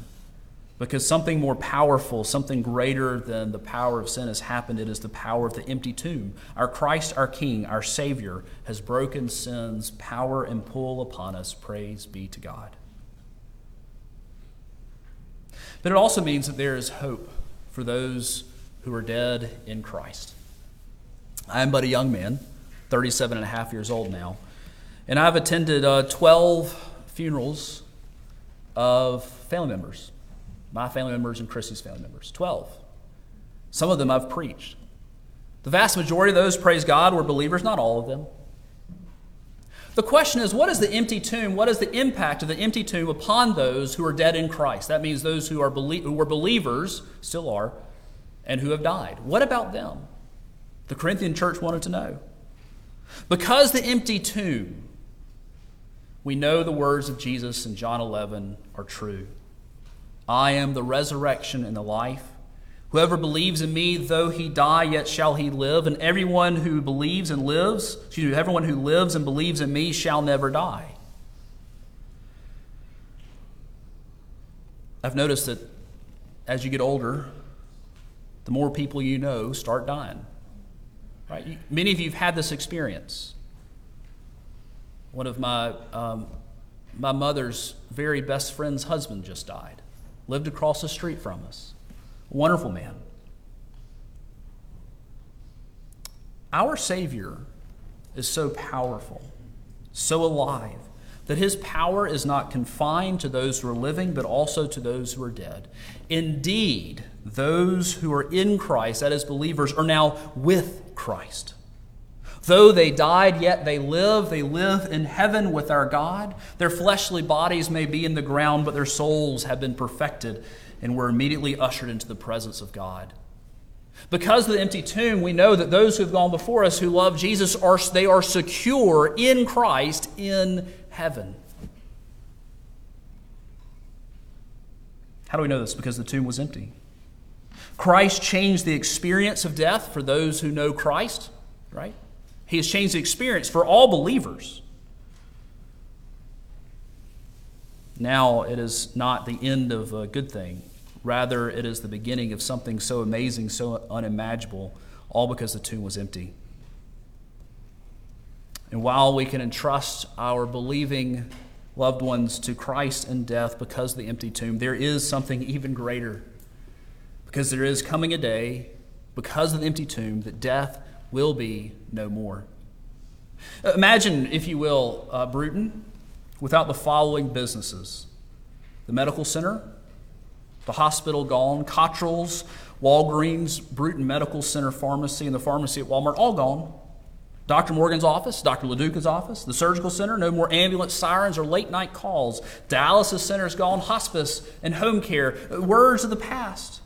because 0.82 1.06
something 1.06 1.38
more 1.38 1.54
powerful, 1.54 2.24
something 2.24 2.60
greater 2.60 3.20
than 3.20 3.52
the 3.52 3.58
power 3.60 4.00
of 4.00 4.08
sin 4.08 4.26
has 4.26 4.40
happened. 4.40 4.80
It 4.80 4.88
is 4.88 4.98
the 4.98 5.08
power 5.08 5.46
of 5.46 5.54
the 5.54 5.62
empty 5.68 5.92
tomb. 5.92 6.34
Our 6.56 6.66
Christ, 6.66 7.16
our 7.16 7.28
King, 7.28 7.64
our 7.66 7.82
Savior, 7.82 8.42
has 8.64 8.80
broken 8.80 9.28
sin's 9.28 9.92
power 9.92 10.42
and 10.42 10.66
pull 10.66 11.00
upon 11.00 11.36
us. 11.36 11.54
Praise 11.54 12.04
be 12.04 12.26
to 12.26 12.40
God. 12.40 12.74
But 15.84 15.92
it 15.92 15.94
also 15.94 16.20
means 16.20 16.48
that 16.48 16.56
there 16.56 16.76
is 16.76 16.88
hope 16.88 17.30
for 17.70 17.84
those 17.84 18.42
who 18.82 18.92
are 18.92 19.02
dead 19.02 19.50
in 19.66 19.84
Christ. 19.84 20.34
I 21.48 21.62
am 21.62 21.70
but 21.70 21.84
a 21.84 21.86
young 21.86 22.10
man, 22.10 22.38
37 22.90 23.36
and 23.36 23.44
a 23.44 23.48
half 23.48 23.72
years 23.72 23.90
old 23.90 24.10
now, 24.10 24.36
and 25.06 25.18
I've 25.18 25.36
attended 25.36 25.84
uh, 25.84 26.02
12 26.04 26.90
funerals 27.08 27.82
of 28.74 29.24
family 29.24 29.68
members 29.68 30.12
my 30.72 30.88
family 30.88 31.12
members 31.12 31.38
and 31.38 31.48
Chrissy's 31.48 31.80
family 31.80 32.00
members. 32.00 32.30
12. 32.30 32.78
Some 33.70 33.90
of 33.90 33.98
them 33.98 34.10
I've 34.10 34.28
preached. 34.28 34.76
The 35.62 35.70
vast 35.70 35.96
majority 35.96 36.30
of 36.30 36.34
those, 36.34 36.56
praise 36.56 36.84
God, 36.84 37.14
were 37.14 37.22
believers, 37.22 37.62
not 37.62 37.78
all 37.78 38.00
of 38.00 38.08
them. 38.08 38.26
The 39.94 40.02
question 40.02 40.40
is 40.40 40.54
what 40.54 40.70
is 40.70 40.78
the 40.78 40.90
empty 40.90 41.20
tomb? 41.20 41.54
What 41.54 41.68
is 41.68 41.78
the 41.78 41.94
impact 41.94 42.42
of 42.42 42.48
the 42.48 42.56
empty 42.56 42.82
tomb 42.82 43.08
upon 43.08 43.54
those 43.54 43.94
who 43.94 44.04
are 44.06 44.12
dead 44.12 44.34
in 44.34 44.48
Christ? 44.48 44.88
That 44.88 45.02
means 45.02 45.22
those 45.22 45.48
who, 45.48 45.60
are 45.60 45.70
belie- 45.70 46.00
who 46.00 46.12
were 46.12 46.24
believers, 46.24 47.02
still 47.20 47.50
are, 47.50 47.72
and 48.46 48.62
who 48.62 48.70
have 48.70 48.82
died. 48.82 49.20
What 49.20 49.42
about 49.42 49.74
them? 49.74 50.08
The 50.88 50.94
Corinthian 50.94 51.34
church 51.34 51.60
wanted 51.60 51.82
to 51.82 51.88
know. 51.88 52.18
Because 53.28 53.72
the 53.72 53.84
empty 53.84 54.18
tomb, 54.18 54.88
we 56.24 56.34
know 56.34 56.62
the 56.62 56.72
words 56.72 57.08
of 57.08 57.18
Jesus 57.18 57.66
in 57.66 57.76
John 57.76 58.00
11 58.00 58.56
are 58.74 58.84
true. 58.84 59.26
I 60.28 60.52
am 60.52 60.74
the 60.74 60.82
resurrection 60.82 61.64
and 61.64 61.76
the 61.76 61.82
life. 61.82 62.24
Whoever 62.90 63.16
believes 63.16 63.60
in 63.60 63.72
me, 63.72 63.96
though 63.96 64.28
he 64.28 64.48
die, 64.48 64.84
yet 64.84 65.08
shall 65.08 65.34
he 65.34 65.50
live. 65.50 65.86
And 65.86 65.96
everyone 65.96 66.56
who 66.56 66.80
believes 66.80 67.30
and 67.30 67.44
lives, 67.44 67.96
excuse 68.06 68.30
me, 68.30 68.38
everyone 68.38 68.64
who 68.64 68.76
lives 68.76 69.14
and 69.14 69.24
believes 69.24 69.60
in 69.60 69.72
me 69.72 69.92
shall 69.92 70.22
never 70.22 70.50
die. 70.50 70.94
I've 75.02 75.16
noticed 75.16 75.46
that 75.46 75.58
as 76.46 76.64
you 76.64 76.70
get 76.70 76.80
older, 76.80 77.26
the 78.44 78.50
more 78.50 78.70
people 78.70 79.00
you 79.02 79.18
know 79.18 79.52
start 79.52 79.86
dying. 79.86 80.24
Right? 81.32 81.58
Many 81.70 81.92
of 81.92 81.98
you 81.98 82.10
have 82.10 82.18
had 82.18 82.36
this 82.36 82.52
experience. 82.52 83.32
One 85.12 85.26
of 85.26 85.38
my, 85.38 85.68
um, 85.94 86.26
my 86.98 87.12
mother's 87.12 87.74
very 87.90 88.20
best 88.20 88.52
friend's 88.52 88.84
husband 88.84 89.24
just 89.24 89.46
died 89.46 89.80
lived 90.28 90.46
across 90.46 90.82
the 90.82 90.88
street 90.90 91.20
from 91.20 91.42
us. 91.44 91.72
Wonderful 92.28 92.70
man. 92.70 92.96
Our 96.52 96.76
Savior 96.76 97.38
is 98.14 98.28
so 98.28 98.50
powerful, 98.50 99.22
so 99.92 100.22
alive, 100.22 100.80
that 101.26 101.38
his 101.38 101.56
power 101.56 102.06
is 102.06 102.26
not 102.26 102.50
confined 102.50 103.20
to 103.20 103.28
those 103.28 103.60
who 103.60 103.68
are 103.68 103.74
living, 103.74 104.12
but 104.12 104.24
also 104.24 104.66
to 104.66 104.80
those 104.80 105.14
who 105.14 105.22
are 105.22 105.30
dead. 105.30 105.68
Indeed, 106.08 107.04
those 107.24 107.94
who 107.94 108.12
are 108.12 108.30
in 108.32 108.58
Christ, 108.58 109.00
that 109.00 109.12
is, 109.12 109.24
believers, 109.24 109.72
are 109.72 109.84
now 109.84 110.32
with 110.34 110.94
Christ. 110.94 111.54
Though 112.44 112.72
they 112.72 112.90
died, 112.90 113.40
yet 113.40 113.64
they 113.64 113.78
live. 113.78 114.28
They 114.28 114.42
live 114.42 114.92
in 114.92 115.04
heaven 115.04 115.52
with 115.52 115.70
our 115.70 115.86
God. 115.86 116.34
Their 116.58 116.70
fleshly 116.70 117.22
bodies 117.22 117.70
may 117.70 117.86
be 117.86 118.04
in 118.04 118.14
the 118.14 118.22
ground, 118.22 118.64
but 118.64 118.74
their 118.74 118.84
souls 118.86 119.44
have 119.44 119.60
been 119.60 119.74
perfected 119.74 120.44
and 120.80 120.96
were 120.96 121.08
immediately 121.08 121.56
ushered 121.56 121.88
into 121.88 122.08
the 122.08 122.16
presence 122.16 122.60
of 122.60 122.72
God. 122.72 123.12
Because 124.10 124.48
of 124.48 124.54
the 124.54 124.60
empty 124.60 124.82
tomb, 124.82 125.22
we 125.22 125.32
know 125.32 125.54
that 125.54 125.70
those 125.70 125.96
who 125.96 126.02
have 126.02 126.12
gone 126.12 126.32
before 126.32 126.64
us 126.64 126.80
who 126.80 126.90
love 126.90 127.16
Jesus 127.16 127.54
are 127.54 127.78
they 127.92 128.06
are 128.06 128.22
secure 128.22 129.14
in 129.16 129.46
Christ 129.46 130.10
in 130.16 130.72
heaven. 130.92 131.34
How 135.28 135.38
do 135.38 135.42
we 135.42 135.48
know 135.48 135.60
this? 135.60 135.74
Because 135.74 135.96
the 135.96 136.04
tomb 136.04 136.24
was 136.24 136.38
empty. 136.38 136.72
Christ 137.76 138.22
changed 138.22 138.64
the 138.64 138.74
experience 138.74 139.44
of 139.44 139.54
death 139.54 139.92
for 139.92 140.02
those 140.02 140.40
who 140.40 140.50
know 140.50 140.72
Christ, 140.72 141.30
right? 141.72 141.94
He 142.46 142.58
has 142.58 142.68
changed 142.68 142.94
the 142.94 142.98
experience 142.98 143.48
for 143.48 143.64
all 143.64 143.88
believers. 143.88 144.60
Now 147.98 148.42
it 148.42 148.58
is 148.58 148.94
not 148.94 149.26
the 149.26 149.38
end 149.42 149.72
of 149.72 149.94
a 149.94 150.06
good 150.06 150.30
thing. 150.30 150.62
Rather, 151.02 151.48
it 151.50 151.64
is 151.64 151.80
the 151.80 151.88
beginning 151.88 152.32
of 152.32 152.42
something 152.42 152.78
so 152.78 153.00
amazing, 153.00 153.48
so 153.48 153.82
unimaginable, 153.90 154.76
all 155.08 155.26
because 155.26 155.52
the 155.52 155.58
tomb 155.58 155.82
was 155.82 155.96
empty. 155.96 156.34
And 158.72 158.82
while 158.82 159.14
we 159.14 159.26
can 159.26 159.40
entrust 159.40 160.06
our 160.16 160.46
believing 160.46 161.30
loved 161.76 162.00
ones 162.02 162.38
to 162.40 162.54
Christ 162.54 163.06
in 163.06 163.24
death 163.24 163.58
because 163.58 163.92
of 163.92 163.98
the 163.98 164.08
empty 164.08 164.30
tomb, 164.30 164.58
there 164.58 164.74
is 164.74 165.06
something 165.06 165.42
even 165.42 165.74
greater. 165.74 166.22
Because 167.26 167.50
there 167.50 167.64
is 167.64 167.82
coming 167.82 168.14
a 168.14 168.18
day, 168.18 168.70
because 169.14 169.52
of 169.52 169.60
the 169.60 169.66
empty 169.66 169.84
tomb, 169.84 170.22
that 170.22 170.40
death 170.40 170.78
will 171.10 171.34
be 171.34 171.72
no 171.92 172.08
more. 172.08 172.44
Imagine, 173.74 174.26
if 174.32 174.48
you 174.48 174.56
will, 174.56 175.06
uh, 175.12 175.26
Brewton 175.26 175.84
without 176.40 176.66
the 176.66 176.74
following 176.74 177.28
businesses 177.28 178.06
the 178.86 178.92
medical 178.92 179.24
center, 179.24 179.62
the 180.66 180.72
hospital 180.72 181.24
gone, 181.24 181.64
Cottrell's, 181.64 182.42
Walgreens, 182.82 183.60
Brewton 183.70 184.06
Medical 184.06 184.42
Center 184.42 184.72
Pharmacy, 184.72 185.26
and 185.26 185.34
the 185.34 185.38
pharmacy 185.38 185.80
at 185.80 185.86
Walmart, 185.86 186.14
all 186.16 186.32
gone. 186.32 186.72
Dr. 187.46 187.74
Morgan's 187.74 188.04
office, 188.04 188.40
Dr. 188.40 188.66
LaDuca's 188.66 189.06
office, 189.06 189.44
the 189.44 189.52
surgical 189.52 189.90
center, 189.90 190.16
no 190.16 190.30
more 190.30 190.52
ambulance 190.52 190.94
sirens 190.94 191.36
or 191.36 191.44
late 191.44 191.70
night 191.70 191.92
calls. 191.92 192.40
Dialysis 192.68 193.18
centers 193.18 193.54
gone, 193.54 193.80
hospice 193.80 194.48
and 194.62 194.74
home 194.74 195.00
care, 195.00 195.36
words 195.50 196.04
of 196.04 196.10
the 196.10 196.16
past. 196.16 196.80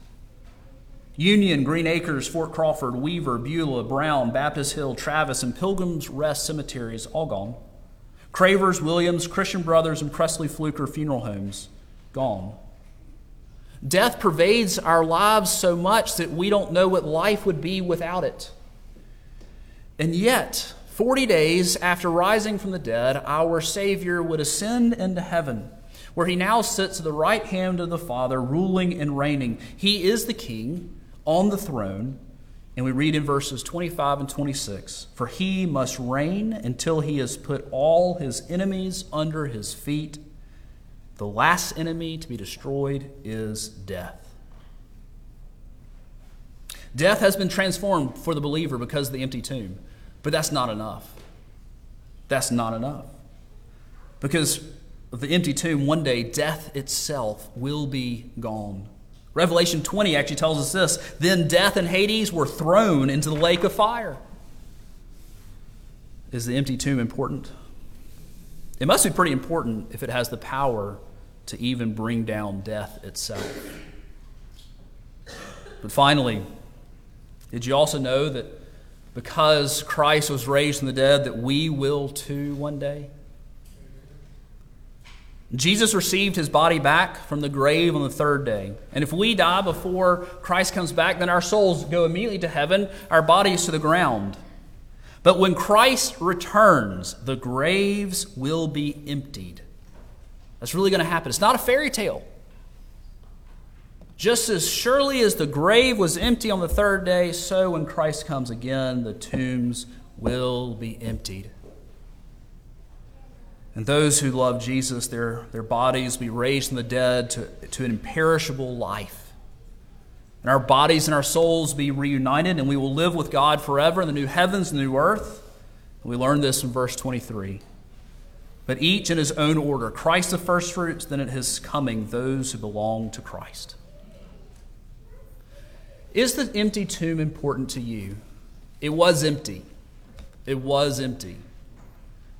Union, 1.16 1.64
Green 1.64 1.86
Acres, 1.86 2.28
Fort 2.28 2.52
Crawford, 2.52 2.96
Weaver, 2.96 3.38
Beulah, 3.38 3.84
Brown, 3.84 4.30
Baptist 4.32 4.74
Hill, 4.74 4.94
Travis, 4.94 5.42
and 5.42 5.56
Pilgrim's 5.56 6.10
Rest 6.10 6.46
cemeteries 6.46 7.06
all 7.06 7.26
gone. 7.26 7.54
Cravers, 8.32 8.82
Williams, 8.82 9.26
Christian 9.26 9.62
Brothers, 9.62 10.02
and 10.02 10.12
Presley 10.12 10.48
Fluker 10.48 10.86
funeral 10.86 11.20
homes 11.20 11.68
gone. 12.12 12.54
Death 13.86 14.20
pervades 14.20 14.78
our 14.78 15.04
lives 15.04 15.50
so 15.50 15.74
much 15.74 16.16
that 16.16 16.30
we 16.30 16.50
don't 16.50 16.72
know 16.72 16.88
what 16.88 17.04
life 17.04 17.46
would 17.46 17.60
be 17.60 17.80
without 17.80 18.24
it. 18.24 18.50
And 19.98 20.14
yet, 20.14 20.74
40 20.88 21.26
days 21.26 21.76
after 21.76 22.10
rising 22.10 22.58
from 22.58 22.70
the 22.70 22.78
dead, 22.78 23.22
our 23.24 23.60
Savior 23.60 24.22
would 24.22 24.40
ascend 24.40 24.94
into 24.94 25.20
heaven, 25.20 25.70
where 26.14 26.26
he 26.26 26.36
now 26.36 26.60
sits 26.60 26.98
at 26.98 27.04
the 27.04 27.12
right 27.12 27.44
hand 27.44 27.80
of 27.80 27.88
the 27.88 27.98
Father, 27.98 28.40
ruling 28.40 29.00
and 29.00 29.16
reigning. 29.16 29.58
He 29.76 30.04
is 30.04 30.26
the 30.26 30.34
King 30.34 30.98
on 31.24 31.48
the 31.48 31.58
throne. 31.58 32.18
And 32.76 32.84
we 32.84 32.92
read 32.92 33.14
in 33.14 33.24
verses 33.24 33.62
25 33.62 34.20
and 34.20 34.28
26 34.28 35.06
For 35.14 35.26
he 35.26 35.64
must 35.64 35.98
reign 35.98 36.52
until 36.52 37.00
he 37.00 37.18
has 37.18 37.38
put 37.38 37.66
all 37.70 38.14
his 38.16 38.42
enemies 38.50 39.06
under 39.12 39.46
his 39.46 39.72
feet. 39.72 40.18
The 41.16 41.26
last 41.26 41.78
enemy 41.78 42.18
to 42.18 42.28
be 42.28 42.36
destroyed 42.36 43.10
is 43.24 43.68
death. 43.68 44.25
Death 46.96 47.20
has 47.20 47.36
been 47.36 47.50
transformed 47.50 48.16
for 48.16 48.34
the 48.34 48.40
believer 48.40 48.78
because 48.78 49.08
of 49.08 49.12
the 49.12 49.22
empty 49.22 49.42
tomb, 49.42 49.78
but 50.22 50.32
that's 50.32 50.50
not 50.50 50.70
enough. 50.70 51.14
That's 52.28 52.50
not 52.50 52.72
enough. 52.72 53.04
Because 54.18 54.66
of 55.12 55.20
the 55.20 55.28
empty 55.28 55.52
tomb, 55.52 55.86
one 55.86 56.02
day 56.02 56.22
death 56.22 56.74
itself 56.74 57.50
will 57.54 57.86
be 57.86 58.30
gone. 58.40 58.88
Revelation 59.34 59.82
20 59.82 60.16
actually 60.16 60.36
tells 60.36 60.58
us 60.58 60.72
this 60.72 60.96
Then 61.18 61.46
death 61.46 61.76
and 61.76 61.86
Hades 61.86 62.32
were 62.32 62.46
thrown 62.46 63.10
into 63.10 63.28
the 63.28 63.36
lake 63.36 63.62
of 63.62 63.72
fire. 63.72 64.16
Is 66.32 66.46
the 66.46 66.56
empty 66.56 66.78
tomb 66.78 66.98
important? 66.98 67.52
It 68.80 68.86
must 68.86 69.04
be 69.04 69.10
pretty 69.10 69.32
important 69.32 69.92
if 69.92 70.02
it 70.02 70.08
has 70.08 70.30
the 70.30 70.36
power 70.38 70.98
to 71.46 71.60
even 71.60 71.94
bring 71.94 72.24
down 72.24 72.62
death 72.62 73.04
itself. 73.04 73.46
But 75.82 75.92
finally, 75.92 76.42
did 77.50 77.66
you 77.66 77.74
also 77.74 77.98
know 77.98 78.28
that 78.28 78.46
because 79.14 79.82
Christ 79.82 80.30
was 80.30 80.46
raised 80.46 80.80
from 80.80 80.86
the 80.86 80.92
dead, 80.92 81.24
that 81.24 81.38
we 81.38 81.68
will 81.68 82.08
too 82.08 82.54
one 82.54 82.78
day? 82.78 83.10
Jesus 85.54 85.94
received 85.94 86.34
his 86.34 86.48
body 86.48 86.78
back 86.78 87.16
from 87.28 87.40
the 87.40 87.48
grave 87.48 87.94
on 87.94 88.02
the 88.02 88.10
third 88.10 88.44
day. 88.44 88.72
And 88.92 89.04
if 89.04 89.12
we 89.12 89.34
die 89.34 89.60
before 89.60 90.26
Christ 90.42 90.74
comes 90.74 90.92
back, 90.92 91.20
then 91.20 91.28
our 91.28 91.40
souls 91.40 91.84
go 91.84 92.04
immediately 92.04 92.40
to 92.40 92.48
heaven, 92.48 92.88
our 93.10 93.22
bodies 93.22 93.64
to 93.66 93.70
the 93.70 93.78
ground. 93.78 94.36
But 95.22 95.38
when 95.38 95.54
Christ 95.54 96.16
returns, 96.20 97.14
the 97.24 97.36
graves 97.36 98.36
will 98.36 98.66
be 98.66 99.02
emptied. 99.06 99.60
That's 100.60 100.74
really 100.74 100.90
going 100.90 101.00
to 101.00 101.06
happen. 101.06 101.28
It's 101.28 101.40
not 101.40 101.54
a 101.54 101.58
fairy 101.58 101.90
tale. 101.90 102.24
Just 104.16 104.48
as 104.48 104.68
surely 104.68 105.20
as 105.20 105.34
the 105.34 105.46
grave 105.46 105.98
was 105.98 106.16
empty 106.16 106.50
on 106.50 106.60
the 106.60 106.68
third 106.68 107.04
day, 107.04 107.32
so 107.32 107.70
when 107.70 107.84
Christ 107.84 108.26
comes 108.26 108.50
again, 108.50 109.04
the 109.04 109.12
tombs 109.12 109.86
will 110.16 110.74
be 110.74 111.00
emptied. 111.02 111.50
And 113.74 113.84
those 113.84 114.20
who 114.20 114.30
love 114.30 114.62
Jesus, 114.62 115.06
their, 115.08 115.44
their 115.52 115.62
bodies 115.62 116.16
will 116.16 116.26
be 116.26 116.30
raised 116.30 116.68
from 116.68 116.78
the 116.78 116.82
dead 116.82 117.28
to, 117.30 117.46
to 117.72 117.84
an 117.84 117.90
imperishable 117.90 118.74
life. 118.74 119.32
And 120.42 120.50
our 120.50 120.58
bodies 120.58 121.08
and 121.08 121.14
our 121.14 121.22
souls 121.22 121.74
be 121.74 121.90
reunited, 121.90 122.58
and 122.58 122.68
we 122.68 122.76
will 122.76 122.94
live 122.94 123.14
with 123.14 123.30
God 123.30 123.60
forever 123.60 124.00
in 124.00 124.06
the 124.06 124.14
new 124.14 124.26
heavens 124.26 124.70
and 124.70 124.80
new 124.80 124.96
earth. 124.96 125.42
We 126.04 126.16
learn 126.16 126.40
this 126.40 126.62
in 126.62 126.70
verse 126.70 126.96
23. 126.96 127.60
But 128.64 128.80
each 128.80 129.10
in 129.10 129.18
his 129.18 129.32
own 129.32 129.58
order 129.58 129.90
Christ 129.90 130.30
the 130.30 130.38
firstfruits, 130.38 131.04
then 131.04 131.20
at 131.20 131.30
his 131.30 131.58
coming, 131.58 132.08
those 132.08 132.52
who 132.52 132.58
belong 132.58 133.10
to 133.10 133.20
Christ. 133.20 133.75
Is 136.16 136.32
the 136.32 136.50
empty 136.56 136.86
tomb 136.86 137.20
important 137.20 137.68
to 137.70 137.80
you? 137.80 138.16
It 138.80 138.88
was 138.88 139.22
empty. 139.22 139.62
It 140.46 140.60
was 140.60 140.98
empty. 140.98 141.36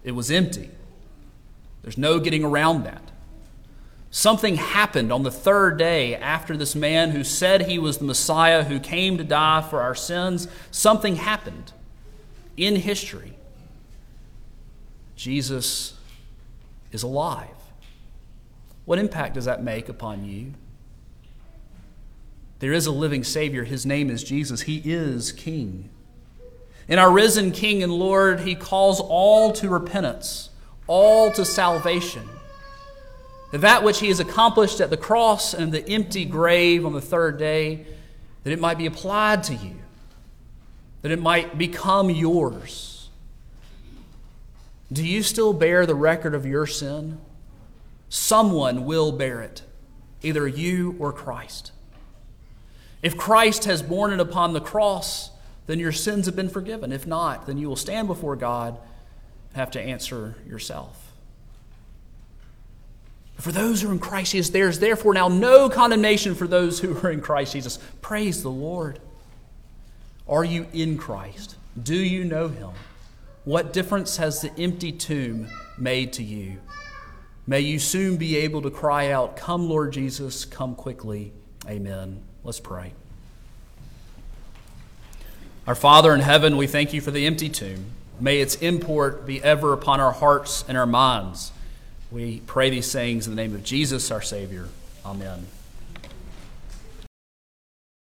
It 0.03 0.13
was 0.13 0.31
empty. 0.31 0.71
There's 1.83 1.99
no 1.99 2.19
getting 2.19 2.43
around 2.43 2.85
that. 2.85 3.03
Something 4.11 4.57
happened 4.57 5.13
on 5.13 5.25
the 5.25 5.31
third 5.31 5.77
day 5.77 6.17
after 6.17 6.57
this 6.57 6.75
man 6.75 7.11
who 7.11 7.23
said 7.23 7.67
he 7.67 7.79
was 7.79 7.99
the 7.99 8.07
Messiah 8.07 8.65
who 8.65 8.81
came 8.81 9.19
to 9.19 9.25
die 9.25 9.61
for 9.61 9.83
our 9.83 9.95
sins. 9.95 10.49
Something 10.71 11.17
happened 11.17 11.75
in 12.57 12.77
history. 12.77 13.35
Jesus 15.17 15.99
is 16.93 17.03
alive. 17.03 17.51
What 18.87 18.99
impact 18.99 19.35
does 19.35 19.45
that 19.45 19.63
make 19.63 19.91
upon 19.91 20.25
you? 20.25 20.55
There 22.59 22.73
is 22.73 22.87
a 22.87 22.93
living 22.93 23.25
Savior. 23.25 23.65
His 23.65 23.85
name 23.85 24.11
is 24.11 24.25
Jesus. 24.25 24.63
He 24.63 24.83
is 24.85 25.33
King. 25.33 25.91
In 26.89 26.99
our 26.99 27.13
risen 27.13 27.53
King 27.53 27.83
and 27.83 27.93
Lord, 27.93 28.41
He 28.41 28.55
calls 28.55 29.01
all 29.01 29.53
to 29.55 29.69
repentance 29.69 30.51
all 30.87 31.31
to 31.33 31.45
salvation. 31.45 32.29
That 33.53 33.83
which 33.83 34.01
he 34.01 34.09
has 34.09 34.21
accomplished 34.21 34.81
at 34.81 34.91
the 34.91 34.97
cross 34.97 35.55
and 35.55 35.73
the 35.73 35.89
empty 35.89 36.25
grave 36.25 36.85
on 36.85 36.93
the 36.93 37.01
third 37.01 37.39
day, 37.39 37.87
that 38.45 38.53
it 38.53 38.61
might 38.61 38.79
be 38.79 38.87
applied 38.87 39.45
to 39.45 39.55
you, 39.55 39.77
that 41.03 41.11
it 41.11 41.21
might 41.21 41.57
become 41.57 42.11
yours. 42.11 43.09
Do 44.93 45.05
you 45.05 45.23
still 45.23 45.53
bear 45.53 45.87
the 45.87 45.95
record 45.95 46.35
of 46.35 46.47
your 46.47 46.67
sin? 46.67 47.19
Someone 48.09 48.85
will 48.85 49.11
bear 49.11 49.41
it, 49.43 49.63
either 50.23 50.47
you 50.47 50.97
or 50.99 51.13
Christ. 51.13 51.73
If 53.07 53.17
Christ 53.17 53.67
has 53.67 53.83
borne 53.83 54.13
it 54.13 54.19
upon 54.19 54.53
the 54.53 54.61
cross, 54.61 55.31
then 55.69 55.79
your 55.79 55.93
sins 55.93 56.27
have 56.27 56.35
been 56.35 56.49
forgiven. 56.49 56.91
If 56.91 57.07
not, 57.07 57.47
then 57.47 57.57
you 57.57 57.69
will 57.69 57.77
stand 57.77 58.09
before 58.09 58.35
God 58.35 58.81
and 59.51 59.57
have 59.57 59.71
to 59.71 59.81
answer 59.81 60.35
yourself. 60.45 61.13
For 63.37 63.53
those 63.53 63.81
who 63.81 63.91
are 63.91 63.93
in 63.93 64.01
Christ 64.01 64.33
Jesus, 64.33 64.51
there 64.51 64.69
is 64.69 64.81
therefore 64.81 65.15
now 65.15 65.29
no 65.29 65.71
condemnation 65.71 66.35
for 66.35 66.49
those 66.49 66.81
who 66.81 66.97
are 66.99 67.13
in 67.13 67.21
Christ 67.21 67.53
Jesus. 67.53 67.79
Praise 68.01 68.43
the 68.43 68.51
Lord. 68.51 68.99
Are 70.27 70.45
you 70.45 70.67
in 70.73 70.99
Christ? 70.99 71.55
Do 71.81 71.95
you 71.95 72.25
know 72.25 72.49
him? 72.49 72.71
What 73.45 73.73
difference 73.73 74.17
has 74.17 74.41
the 74.41 74.53
empty 74.59 74.91
tomb 74.91 75.47
made 75.79 76.13
to 76.15 76.25
you? 76.25 76.59
May 77.47 77.61
you 77.61 77.79
soon 77.79 78.17
be 78.17 78.39
able 78.39 78.63
to 78.63 78.71
cry 78.73 79.13
out, 79.13 79.37
Come, 79.37 79.69
Lord 79.69 79.93
Jesus, 79.93 80.45
come 80.45 80.75
quickly. 80.75 81.33
Amen. 81.69 82.25
Let's 82.47 82.61
pray. 82.61 82.93
Our 85.67 85.75
Father 85.75 86.15
in 86.15 86.21
heaven, 86.21 86.57
we 86.57 86.69
thank 86.69 86.93
you 86.93 87.01
for 87.01 87.11
the 87.11 87.27
empty 87.27 87.49
tomb. 87.49 87.87
May 88.21 88.41
its 88.41 88.55
import 88.55 89.27
be 89.27 89.43
ever 89.43 89.73
upon 89.73 89.99
our 89.99 90.13
hearts 90.13 90.65
and 90.69 90.79
our 90.79 90.87
minds. 90.87 91.51
We 92.13 92.43
pray 92.47 92.71
these 92.71 92.93
things 92.93 93.27
in 93.27 93.35
the 93.35 93.43
name 93.43 93.53
of 93.53 93.65
Jesus, 93.65 94.13
our 94.13 94.23
Savior. 94.23 94.69
Amen. 95.05 95.49